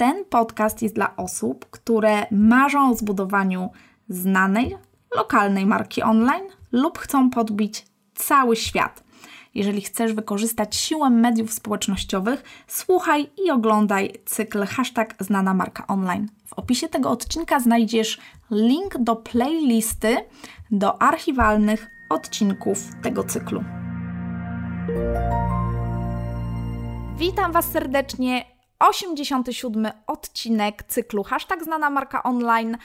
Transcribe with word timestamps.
Ten 0.00 0.24
podcast 0.24 0.82
jest 0.82 0.94
dla 0.94 1.16
osób, 1.16 1.66
które 1.70 2.26
marzą 2.30 2.90
o 2.90 2.94
zbudowaniu 2.94 3.70
znanej, 4.08 4.76
lokalnej 5.16 5.66
marki 5.66 6.02
online 6.02 6.44
lub 6.72 6.98
chcą 6.98 7.30
podbić 7.30 7.86
cały 8.14 8.56
świat. 8.56 9.04
Jeżeli 9.54 9.80
chcesz 9.80 10.12
wykorzystać 10.12 10.76
siłę 10.76 11.10
mediów 11.10 11.52
społecznościowych, 11.52 12.64
słuchaj 12.66 13.30
i 13.46 13.50
oglądaj 13.50 14.12
cykl 14.26 14.66
hashtag 14.66 15.14
znana 15.20 15.54
marka 15.54 15.86
online. 15.86 16.28
W 16.46 16.52
opisie 16.52 16.88
tego 16.88 17.10
odcinka 17.10 17.60
znajdziesz 17.60 18.18
link 18.50 18.98
do 18.98 19.16
playlisty 19.16 20.16
do 20.70 21.02
archiwalnych 21.02 21.90
odcinków 22.10 22.78
tego 23.02 23.24
cyklu. 23.24 23.64
Witam 27.18 27.52
Was 27.52 27.64
serdecznie 27.64 28.59
87 28.80 29.88
odcinek 30.06 30.82
cyklu 30.82 31.22
Hashtag 31.22 31.64
Znana 31.64 31.90
Marka 31.90 32.22
Online 32.22 32.76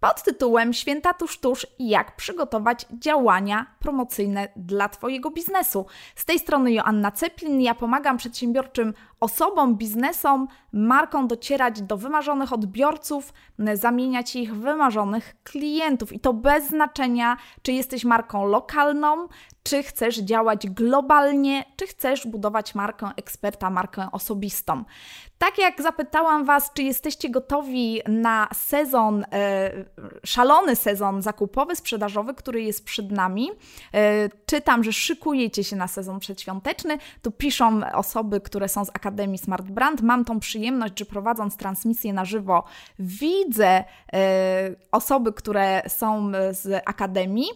pod 0.00 0.22
tytułem 0.22 0.72
Święta 0.72 1.14
tuż 1.14 1.40
tuż 1.40 1.66
jak 1.78 2.16
przygotować 2.16 2.86
działania 2.92 3.66
promocyjne 3.78 4.48
dla 4.56 4.88
Twojego 4.88 5.30
biznesu. 5.30 5.86
Z 6.16 6.24
tej 6.24 6.38
strony 6.38 6.72
Joanna 6.72 7.10
Ceplin, 7.10 7.60
ja 7.60 7.74
pomagam 7.74 8.16
przedsiębiorczym 8.16 8.94
osobom, 9.20 9.76
biznesom, 9.76 10.48
markom 10.72 11.28
docierać 11.28 11.82
do 11.82 11.96
wymarzonych 11.96 12.52
odbiorców, 12.52 13.32
zamieniać 13.74 14.36
ich 14.36 14.54
w 14.54 14.60
wymarzonych 14.60 15.36
klientów. 15.44 16.12
I 16.12 16.20
to 16.20 16.32
bez 16.32 16.68
znaczenia, 16.68 17.36
czy 17.62 17.72
jesteś 17.72 18.04
marką 18.04 18.44
lokalną, 18.44 19.28
czy 19.62 19.82
chcesz 19.82 20.18
działać 20.18 20.70
globalnie, 20.70 21.64
czy 21.76 21.86
chcesz 21.86 22.26
budować 22.26 22.74
markę 22.74 23.10
eksperta, 23.16 23.70
markę 23.70 24.08
osobistą. 24.12 24.84
Tak 25.38 25.58
jak 25.58 25.82
zapytałam 25.82 26.44
Was, 26.44 26.70
czy 26.74 26.82
jesteście 26.82 27.30
gotowi 27.30 28.00
na 28.08 28.48
sezon, 28.54 29.24
e, 29.32 29.70
szalony 30.24 30.76
sezon 30.76 31.22
zakupowy, 31.22 31.76
sprzedażowy, 31.76 32.34
który 32.34 32.62
jest 32.62 32.84
przed 32.84 33.10
nami, 33.10 33.50
e, 33.94 34.28
czytam, 34.46 34.84
że 34.84 34.92
szykujecie 34.92 35.64
się 35.64 35.76
na 35.76 35.88
sezon 35.88 36.20
przedświąteczny. 36.20 36.98
Tu 37.22 37.30
piszą 37.30 37.80
osoby, 37.92 38.40
które 38.40 38.68
są 38.68 38.84
z 38.84 38.88
Akademii 38.88 39.38
Smart 39.38 39.66
Brand. 39.66 40.02
Mam 40.02 40.24
tą 40.24 40.40
przyjemność, 40.40 40.98
że 40.98 41.04
prowadząc 41.04 41.56
transmisję 41.56 42.12
na 42.12 42.24
żywo, 42.24 42.64
widzę 42.98 43.84
e, 44.12 44.74
osoby, 44.92 45.32
które 45.32 45.82
są 45.88 46.32
z 46.50 46.82
Akademii. 46.86 47.48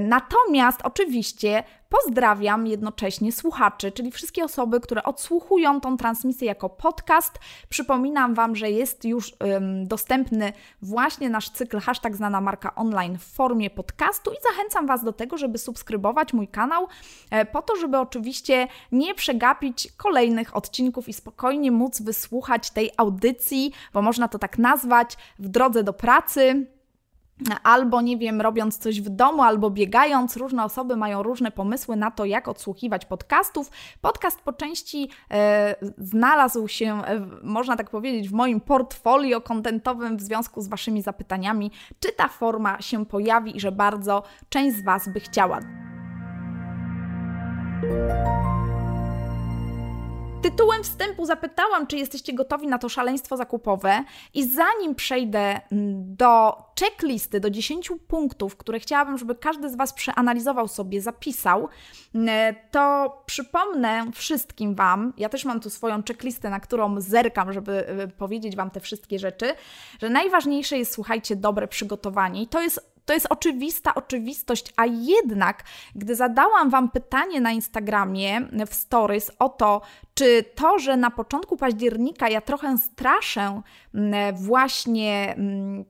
Natomiast 0.00 0.80
oczywiście 0.82 1.43
Pozdrawiam 1.88 2.66
jednocześnie 2.66 3.32
słuchaczy, 3.32 3.92
czyli 3.92 4.10
wszystkie 4.10 4.44
osoby, 4.44 4.80
które 4.80 5.02
odsłuchują 5.02 5.80
tą 5.80 5.96
transmisję 5.96 6.46
jako 6.46 6.68
podcast. 6.68 7.38
Przypominam 7.68 8.34
Wam, 8.34 8.56
że 8.56 8.70
jest 8.70 9.04
już 9.04 9.32
ym, 9.56 9.86
dostępny 9.86 10.52
właśnie 10.82 11.30
nasz 11.30 11.50
cykl 11.50 11.80
hashtag 11.80 12.16
znana 12.16 12.40
marka 12.40 12.74
online 12.74 13.18
w 13.18 13.24
formie 13.24 13.70
podcastu 13.70 14.30
i 14.30 14.36
zachęcam 14.50 14.86
Was 14.86 15.04
do 15.04 15.12
tego, 15.12 15.38
żeby 15.38 15.58
subskrybować 15.58 16.32
mój 16.32 16.48
kanał, 16.48 16.88
e, 17.30 17.44
po 17.44 17.62
to, 17.62 17.76
żeby 17.76 17.98
oczywiście 17.98 18.68
nie 18.92 19.14
przegapić 19.14 19.92
kolejnych 19.96 20.56
odcinków 20.56 21.08
i 21.08 21.12
spokojnie 21.12 21.72
móc 21.72 22.00
wysłuchać 22.00 22.70
tej 22.70 22.90
audycji, 22.96 23.72
bo 23.92 24.02
można 24.02 24.28
to 24.28 24.38
tak 24.38 24.58
nazwać, 24.58 25.16
w 25.38 25.48
drodze 25.48 25.84
do 25.84 25.92
pracy 25.92 26.73
albo 27.62 28.00
nie 28.00 28.16
wiem, 28.16 28.40
robiąc 28.40 28.78
coś 28.78 29.00
w 29.00 29.08
domu, 29.08 29.42
albo 29.42 29.70
biegając. 29.70 30.36
Różne 30.36 30.64
osoby 30.64 30.96
mają 30.96 31.22
różne 31.22 31.50
pomysły 31.50 31.96
na 31.96 32.10
to, 32.10 32.24
jak 32.24 32.48
odsłuchiwać 32.48 33.04
podcastów. 33.04 33.70
Podcast 34.00 34.40
po 34.40 34.52
części 34.52 35.08
e, 35.30 35.74
znalazł 35.98 36.68
się, 36.68 37.02
e, 37.04 37.26
można 37.42 37.76
tak 37.76 37.90
powiedzieć, 37.90 38.28
w 38.28 38.32
moim 38.32 38.60
portfolio 38.60 39.40
kontentowym 39.40 40.16
w 40.16 40.20
związku 40.20 40.60
z 40.60 40.68
Waszymi 40.68 41.02
zapytaniami, 41.02 41.70
czy 42.00 42.12
ta 42.12 42.28
forma 42.28 42.82
się 42.82 43.06
pojawi 43.06 43.56
i 43.56 43.60
że 43.60 43.72
bardzo 43.72 44.22
część 44.48 44.76
z 44.76 44.84
Was 44.84 45.08
by 45.08 45.20
chciała. 45.20 45.60
Tytułem 50.44 50.82
wstępu 50.82 51.26
zapytałam, 51.26 51.86
czy 51.86 51.96
jesteście 51.96 52.32
gotowi 52.32 52.66
na 52.66 52.78
to 52.78 52.88
szaleństwo 52.88 53.36
zakupowe, 53.36 54.04
i 54.34 54.48
zanim 54.48 54.94
przejdę 54.94 55.40
mm, 55.40 56.16
do 56.16 56.56
checklisty, 56.80 57.40
do 57.40 57.50
10 57.50 57.92
punktów, 58.08 58.56
które 58.56 58.80
chciałabym, 58.80 59.18
żeby 59.18 59.34
każdy 59.34 59.70
z 59.70 59.76
Was 59.76 59.92
przeanalizował 59.92 60.68
sobie, 60.68 61.00
zapisał, 61.00 61.68
mm, 62.14 62.54
to 62.70 63.12
przypomnę 63.26 64.10
wszystkim 64.14 64.74
Wam, 64.74 65.12
ja 65.16 65.28
też 65.28 65.44
mam 65.44 65.60
tu 65.60 65.70
swoją 65.70 66.02
checklistę, 66.02 66.50
na 66.50 66.60
którą 66.60 67.00
zerkam, 67.00 67.52
żeby 67.52 68.00
y, 68.02 68.08
powiedzieć 68.08 68.56
Wam 68.56 68.70
te 68.70 68.80
wszystkie 68.80 69.18
rzeczy, 69.18 69.54
że 70.02 70.10
najważniejsze 70.10 70.78
jest, 70.78 70.92
słuchajcie, 70.92 71.36
dobre 71.36 71.68
przygotowanie. 71.68 72.42
I 72.42 72.46
to 72.46 72.62
jest 72.62 72.93
to 73.04 73.12
jest 73.12 73.26
oczywista 73.30 73.94
oczywistość, 73.94 74.72
a 74.76 74.86
jednak, 74.86 75.64
gdy 75.94 76.14
zadałam 76.14 76.70
Wam 76.70 76.90
pytanie 76.90 77.40
na 77.40 77.52
Instagramie 77.52 78.40
w 78.66 78.74
Stories 78.74 79.30
o 79.38 79.48
to, 79.48 79.80
czy 80.14 80.44
to, 80.54 80.78
że 80.78 80.96
na 80.96 81.10
początku 81.10 81.56
października 81.56 82.28
ja 82.28 82.40
trochę 82.40 82.78
straszę, 82.78 83.62
mm, 83.94 84.36
właśnie 84.36 85.34
mm, 85.38 85.84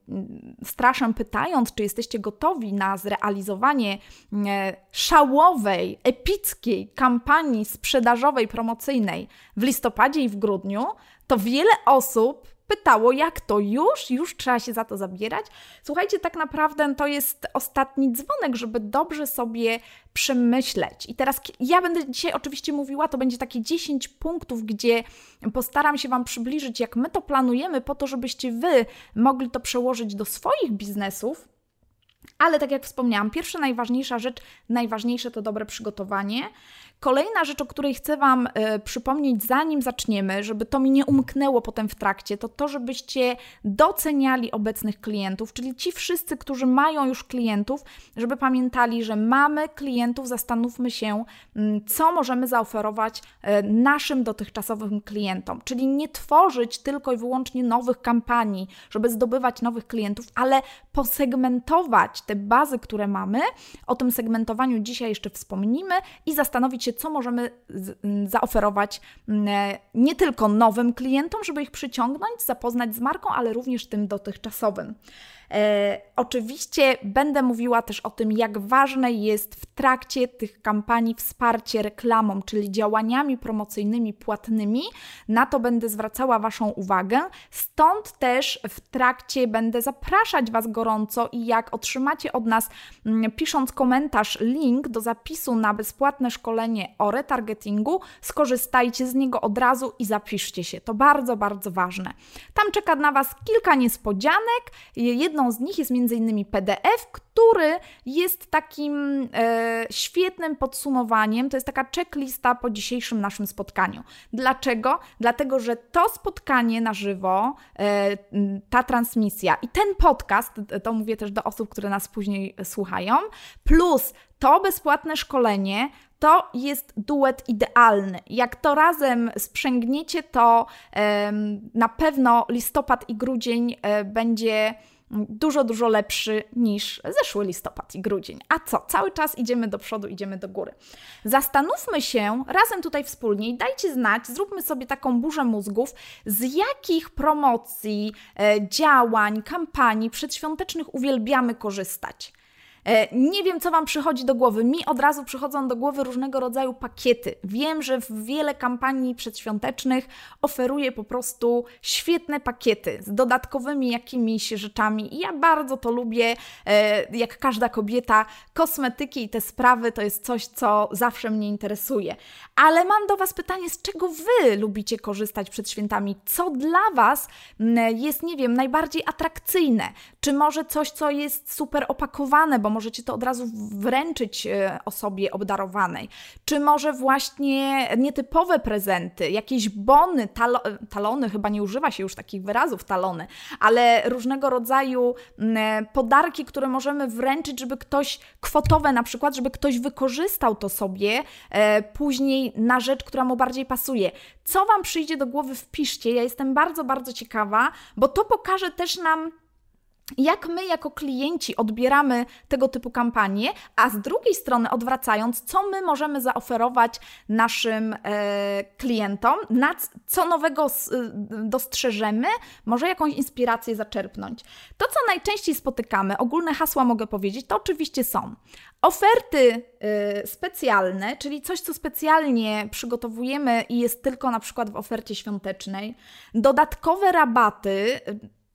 straszę 0.65 1.13
pytając, 1.17 1.75
czy 1.75 1.83
jesteście 1.83 2.19
gotowi 2.19 2.73
na 2.73 2.97
zrealizowanie 2.97 3.99
mm, 4.33 4.47
szałowej, 4.93 5.99
epickiej 6.05 6.89
kampanii 6.89 7.65
sprzedażowej, 7.65 8.49
promocyjnej 8.49 9.29
w 9.57 9.63
listopadzie 9.63 10.21
i 10.21 10.29
w 10.29 10.37
grudniu, 10.37 10.87
to 11.27 11.39
wiele 11.39 11.71
osób 11.87 12.54
pytało, 12.69 13.13
jak 13.13 13.41
to 13.41 13.59
już? 13.59 14.11
Już 14.11 14.37
trzeba 14.37 14.59
się 14.59 14.73
za 14.73 14.85
to 14.85 14.97
zabierać? 14.97 15.47
Słuchajcie, 15.83 16.19
tak 16.19 16.37
naprawdę 16.37 16.95
to 16.95 17.07
jest 17.07 17.47
ostatni 17.55 18.13
dzwonek, 18.13 18.57
żeby 18.57 18.81
dobrze 18.81 19.27
sobie 19.27 19.81
przemyśleć. 20.13 21.07
I 21.09 21.15
teraz 21.15 21.41
ja 21.61 21.83
będę 21.83 22.11
dzisiaj 22.11 22.33
oczywiście 22.33 22.73
mówiła, 22.73 23.09
to 23.09 23.19
będzie 23.19 23.39
takie 23.39 23.63
10 23.63 24.09
punktów, 24.09 24.63
gdzie 24.63 25.05
postaram 25.53 25.99
się 25.99 26.09
Wam 26.09 26.25
przybliżyć, 26.25 26.81
jak 26.81 26.97
my 26.97 27.11
to 27.11 27.23
planujemy, 27.23 27.81
po 27.81 27.95
to, 27.95 28.07
żebyście 28.07 28.53
Wy 28.53 28.87
mogli 29.15 29.51
to 29.51 29.61
przełożyć 29.61 30.15
do 30.15 30.25
swoich 30.25 30.73
biznesów. 30.73 31.49
Ale 32.39 32.59
tak 32.59 32.71
jak 32.71 32.85
wspomniałam, 32.85 33.31
pierwsza 33.31 33.59
najważniejsza 33.59 34.19
rzecz, 34.19 34.43
najważniejsze 34.69 35.31
to 35.31 35.43
dobre 35.43 35.67
przygotowanie. 35.67 36.43
Kolejna 37.05 37.45
rzecz, 37.45 37.61
o 37.61 37.67
której 37.67 37.95
chcę 37.95 38.17
Wam 38.17 38.47
y, 38.47 38.79
przypomnieć, 38.79 39.45
zanim 39.45 39.83
zaczniemy, 39.83 40.43
żeby 40.43 40.67
to 40.67 40.81
mi 40.81 40.91
nie 40.91 41.07
umknęło 41.07 41.63
potem 41.63 41.89
w 41.89 41.95
trakcie, 41.95 42.39
to 42.39 42.49
to, 42.49 42.69
żebyście 42.69 43.37
doceniali 43.65 44.53
obecnych 44.53 45.01
klientów, 45.01 45.53
czyli 45.53 45.75
ci 45.75 45.93
wszyscy, 45.93 46.37
którzy 46.37 46.67
mają 46.67 47.07
już 47.07 47.25
klientów, 47.25 47.85
żeby 48.17 48.37
pamiętali, 48.37 49.05
że 49.05 49.17
mamy 49.17 49.69
klientów, 49.69 50.29
zastanówmy 50.29 50.91
się, 50.91 51.25
y, 51.57 51.61
co 51.87 52.13
możemy 52.13 52.47
zaoferować 52.47 53.19
y, 53.19 53.63
naszym 53.63 54.23
dotychczasowym 54.23 55.01
klientom, 55.01 55.61
czyli 55.65 55.87
nie 55.87 56.09
tworzyć 56.09 56.79
tylko 56.79 57.13
i 57.13 57.17
wyłącznie 57.17 57.65
nowych 57.65 58.01
kampanii, 58.01 58.69
żeby 58.91 59.11
zdobywać 59.11 59.63
nowych 59.63 59.87
klientów, 59.87 60.27
ale 60.35 60.63
posegmentować 60.93 62.23
te 62.23 62.37
bazy, 62.37 62.79
które 62.79 63.09
mamy. 63.09 63.41
O 63.87 63.95
tym 63.95 64.11
segmentowaniu 64.13 64.79
dzisiaj 64.79 65.09
jeszcze 65.09 65.31
wspomnimy 65.31 65.95
i 66.27 66.35
zastanowić 66.35 66.85
się, 66.85 66.94
co 66.95 67.11
możemy 67.11 67.51
zaoferować 68.27 69.01
nie 69.95 70.15
tylko 70.15 70.49
nowym 70.49 70.95
klientom, 70.95 71.45
żeby 71.45 71.63
ich 71.63 71.71
przyciągnąć, 71.71 72.43
zapoznać 72.47 72.95
z 72.95 73.01
marką, 73.01 73.29
ale 73.29 73.53
również 73.53 73.87
tym 73.87 74.09
dotychczasowym. 74.09 74.95
E, 75.51 76.01
oczywiście 76.17 76.97
będę 77.03 77.43
mówiła 77.43 77.83
też 77.83 78.01
o 78.01 78.11
tym, 78.11 78.33
jak 78.33 78.59
ważne 78.59 79.13
jest 79.13 79.55
w 79.55 79.67
trakcie 79.67 80.29
tych 80.29 80.63
kampanii 80.63 81.15
wsparcie 81.15 81.83
reklamą, 81.83 82.43
czyli 82.43 82.71
działaniami 82.71 83.39
promocyjnymi 83.39 84.15
płatnymi. 84.15 84.83
Na 85.29 85.47
to 85.47 85.61
będę 85.61 85.89
zwracała 85.89 86.39
Waszą 86.39 86.69
uwagę. 86.69 87.21
Stąd 87.51 88.13
też 88.13 88.61
w 88.69 88.81
trakcie 88.81 89.49
będę 89.49 89.83
zapraszać 89.83 90.51
Was 90.51 90.67
gorąco 90.67 91.29
i 91.33 91.47
jak 91.47 91.75
otrzymacie 91.75 92.33
od 92.33 92.47
nas, 92.47 92.71
mm, 93.07 93.33
pisząc 93.33 93.73
komentarz, 93.73 94.39
link 94.41 94.89
do 94.89 95.01
zapisu 95.01 95.57
na 95.57 95.75
bezpłatne 95.75 96.31
szkolenie 96.31 96.74
o 96.99 97.11
retargetingu, 97.11 98.01
skorzystajcie 98.21 99.07
z 99.07 99.15
niego 99.15 99.41
od 99.41 99.59
razu 99.59 99.93
i 99.99 100.05
zapiszcie 100.05 100.65
się. 100.65 100.81
To 100.81 100.95
bardzo, 100.95 101.37
bardzo 101.37 101.71
ważne. 101.71 102.15
Tam 102.55 102.73
czeka 102.73 102.95
na 102.95 103.13
Was 103.13 103.35
kilka 103.45 103.75
niespodzianek. 103.75 104.65
Jedną 104.97 105.53
z 105.53 105.61
nich 105.61 105.79
jest 105.79 105.91
m.in. 105.91 106.45
PDF, 106.45 107.07
który 107.13 107.75
jest 108.07 108.51
takim 108.51 109.29
e, 109.35 109.87
świetnym 109.91 110.57
podsumowaniem. 110.57 111.51
To 111.51 111.57
jest 111.57 111.67
taka 111.67 111.87
checklista 111.97 112.55
po 112.55 112.71
dzisiejszym 112.71 113.21
naszym 113.21 113.47
spotkaniu. 113.47 114.03
Dlaczego? 114.33 114.99
Dlatego, 115.21 115.61
że 115.61 115.77
to 115.77 116.09
spotkanie 116.09 116.81
na 116.81 116.95
żywo, 116.95 117.57
e, 117.79 118.17
ta 118.71 118.83
transmisja 118.83 119.57
i 119.63 119.69
ten 119.69 119.95
podcast, 119.99 120.53
to 120.83 120.93
mówię 120.93 121.17
też 121.17 121.31
do 121.31 121.45
osób, 121.45 121.69
które 121.69 121.89
nas 121.89 122.09
później 122.09 122.55
słuchają, 122.65 123.17
plus 123.65 124.13
to 124.39 124.61
bezpłatne 124.61 125.17
szkolenie 125.17 125.89
to 126.19 126.49
jest 126.55 126.93
duet 126.97 127.49
idealny. 127.49 128.19
Jak 128.27 128.57
to 128.57 128.75
razem 128.75 129.31
sprzęgniecie, 129.39 130.23
to 130.23 130.67
na 131.75 131.89
pewno 131.89 132.47
listopad 132.49 133.09
i 133.09 133.17
grudzień 133.17 133.77
e, 133.83 134.05
będzie 134.05 134.75
dużo, 135.11 135.65
dużo 135.65 135.89
lepszy 135.89 136.43
niż 136.57 137.01
zeszły 137.19 137.45
listopad 137.45 137.95
i 137.95 138.01
grudzień. 138.01 138.39
A 138.49 138.59
co? 138.59 138.85
Cały 138.89 139.11
czas 139.11 139.39
idziemy 139.39 139.69
do 139.69 139.79
przodu, 139.79 140.09
idziemy 140.09 140.37
do 140.37 140.49
góry. 140.49 140.75
Zastanówmy 141.25 142.03
się 142.03 142.45
razem 142.49 142.83
tutaj 142.83 143.05
wspólnie 143.05 143.49
i 143.49 143.57
dajcie 143.57 143.93
znać, 143.93 144.27
zróbmy 144.27 144.63
sobie 144.63 144.87
taką 144.87 145.21
burzę 145.21 145.45
mózgów, 145.45 145.95
z 146.27 146.55
jakich 146.55 147.11
promocji, 147.11 148.13
e, 148.41 148.69
działań, 148.69 149.43
kampanii 149.43 150.11
przedświątecznych 150.11 150.95
uwielbiamy 150.95 151.55
korzystać. 151.55 152.33
E, 152.85 153.09
nie 153.17 153.43
wiem, 153.43 153.61
co 153.61 153.71
Wam 153.71 153.85
przychodzi 153.85 154.25
do 154.25 154.35
głowy. 154.35 154.65
Mi 154.65 154.87
od 154.87 155.01
razu 155.01 155.25
przychodzą 155.25 155.69
do 155.69 155.77
głowy 155.77 156.05
różnego 156.05 156.41
rodzaju 156.41 156.75
pakiety. 156.75 157.35
Wiem, 157.45 157.83
że 157.83 158.01
w 158.01 158.25
wiele 158.25 158.55
kampanii 158.55 159.15
przedświątecznych 159.15 160.09
oferuje 160.43 160.93
po 160.93 161.05
prostu 161.05 161.65
świetne 161.83 162.41
pakiety 162.41 162.99
z 163.01 163.15
dodatkowymi 163.15 163.91
jakimiś 163.91 164.49
rzeczami. 164.49 165.15
I 165.15 165.19
ja 165.19 165.33
bardzo 165.33 165.77
to 165.77 165.91
lubię, 165.91 166.37
e, 166.67 167.17
jak 167.17 167.39
każda 167.39 167.69
kobieta. 167.69 168.27
Kosmetyki 168.55 169.25
i 169.25 169.29
te 169.29 169.41
sprawy 169.41 169.93
to 169.93 170.03
jest 170.03 170.25
coś, 170.25 170.47
co 170.47 170.89
zawsze 170.93 171.31
mnie 171.31 171.49
interesuje. 171.49 172.17
Ale 172.57 172.85
mam 172.85 173.07
do 173.07 173.17
Was 173.17 173.35
pytanie, 173.35 173.71
z 173.71 173.83
czego 173.83 174.09
Wy 174.09 174.57
lubicie 174.57 174.99
korzystać 174.99 175.51
przed 175.51 175.71
świętami? 175.71 176.17
Co 176.27 176.51
dla 176.51 176.91
Was 176.95 177.29
jest, 177.95 178.23
nie 178.23 178.37
wiem, 178.37 178.55
najbardziej 178.55 179.03
atrakcyjne? 179.07 179.85
Czy 180.21 180.33
może 180.33 180.65
coś, 180.65 180.91
co 180.91 181.11
jest 181.11 181.55
super 181.55 181.85
opakowane, 181.89 182.59
bo 182.59 182.71
możecie 182.75 183.03
to 183.03 183.15
od 183.15 183.23
razu 183.23 183.45
wręczyć 183.55 184.47
e, 184.47 184.79
osobie 184.85 185.31
obdarowanej, 185.31 186.09
czy 186.45 186.61
może 186.61 186.93
właśnie 186.93 187.89
nietypowe 187.99 188.59
prezenty, 188.59 189.31
jakieś 189.31 189.69
bony, 189.69 190.29
talo, 190.29 190.61
talony, 190.91 191.31
chyba 191.31 191.49
nie 191.49 191.63
używa 191.63 191.91
się 191.91 192.03
już 192.03 192.15
takich 192.15 192.43
wyrazów 192.43 192.85
talony, 192.85 193.27
ale 193.61 194.09
różnego 194.09 194.51
rodzaju 194.51 195.15
podarki, 195.93 196.45
które 196.45 196.69
możemy 196.69 197.09
wręczyć, 197.09 197.61
żeby 197.61 197.77
ktoś, 197.77 198.21
kwotowe 198.41 198.93
na 198.93 199.03
przykład, 199.03 199.37
żeby 199.37 199.51
ktoś 199.51 199.79
wykorzystał 199.79 200.57
to 200.57 200.69
sobie 200.69 201.23
e, 201.51 201.83
później 201.83 202.53
na 202.57 202.81
rzecz, 202.81 203.05
która 203.05 203.25
mu 203.25 203.37
bardziej 203.37 203.67
pasuje. 203.67 204.11
Co 204.45 204.67
Wam 204.67 204.83
przyjdzie 204.83 205.17
do 205.17 205.27
głowy, 205.27 205.55
wpiszcie. 205.55 206.11
Ja 206.11 206.23
jestem 206.23 206.55
bardzo, 206.55 206.85
bardzo 206.85 207.13
ciekawa, 207.13 207.73
bo 207.97 208.09
to 208.09 208.25
pokaże 208.25 208.71
też 208.71 208.97
nam 208.97 209.31
jak 210.19 210.49
my 210.49 210.67
jako 210.67 210.91
klienci 210.91 211.57
odbieramy 211.57 212.27
tego 212.49 212.69
typu 212.69 212.91
kampanie, 212.91 213.51
a 213.77 213.91
z 213.91 214.01
drugiej 214.01 214.35
strony 214.35 214.71
odwracając, 214.71 215.41
co 215.41 215.63
my 215.71 215.83
możemy 215.83 216.21
zaoferować 216.21 217.01
naszym 217.29 217.97
e, 218.03 218.65
klientom, 218.79 219.35
na 219.51 219.75
co 220.07 220.27
nowego 220.27 220.67
e, 220.67 220.69
dostrzeżemy, 221.49 222.29
może 222.67 222.89
jakąś 222.89 223.15
inspirację 223.15 223.77
zaczerpnąć. 223.77 224.41
To, 224.77 224.87
co 224.87 224.99
najczęściej 225.07 225.55
spotykamy, 225.55 226.19
ogólne 226.19 226.55
hasła 226.55 226.85
mogę 226.85 227.07
powiedzieć, 227.07 227.47
to 227.47 227.57
oczywiście 227.57 228.05
są 228.05 228.35
oferty 228.83 229.63
e, 229.81 230.27
specjalne, 230.27 231.17
czyli 231.17 231.43
coś, 231.43 231.61
co 231.61 231.75
specjalnie 231.75 232.69
przygotowujemy 232.71 233.65
i 233.69 233.79
jest 233.79 234.03
tylko 234.03 234.31
na 234.31 234.41
przykład 234.41 234.71
w 234.71 234.77
ofercie 234.77 235.15
świątecznej, 235.15 235.97
dodatkowe 236.35 237.13
rabaty, 237.13 238.01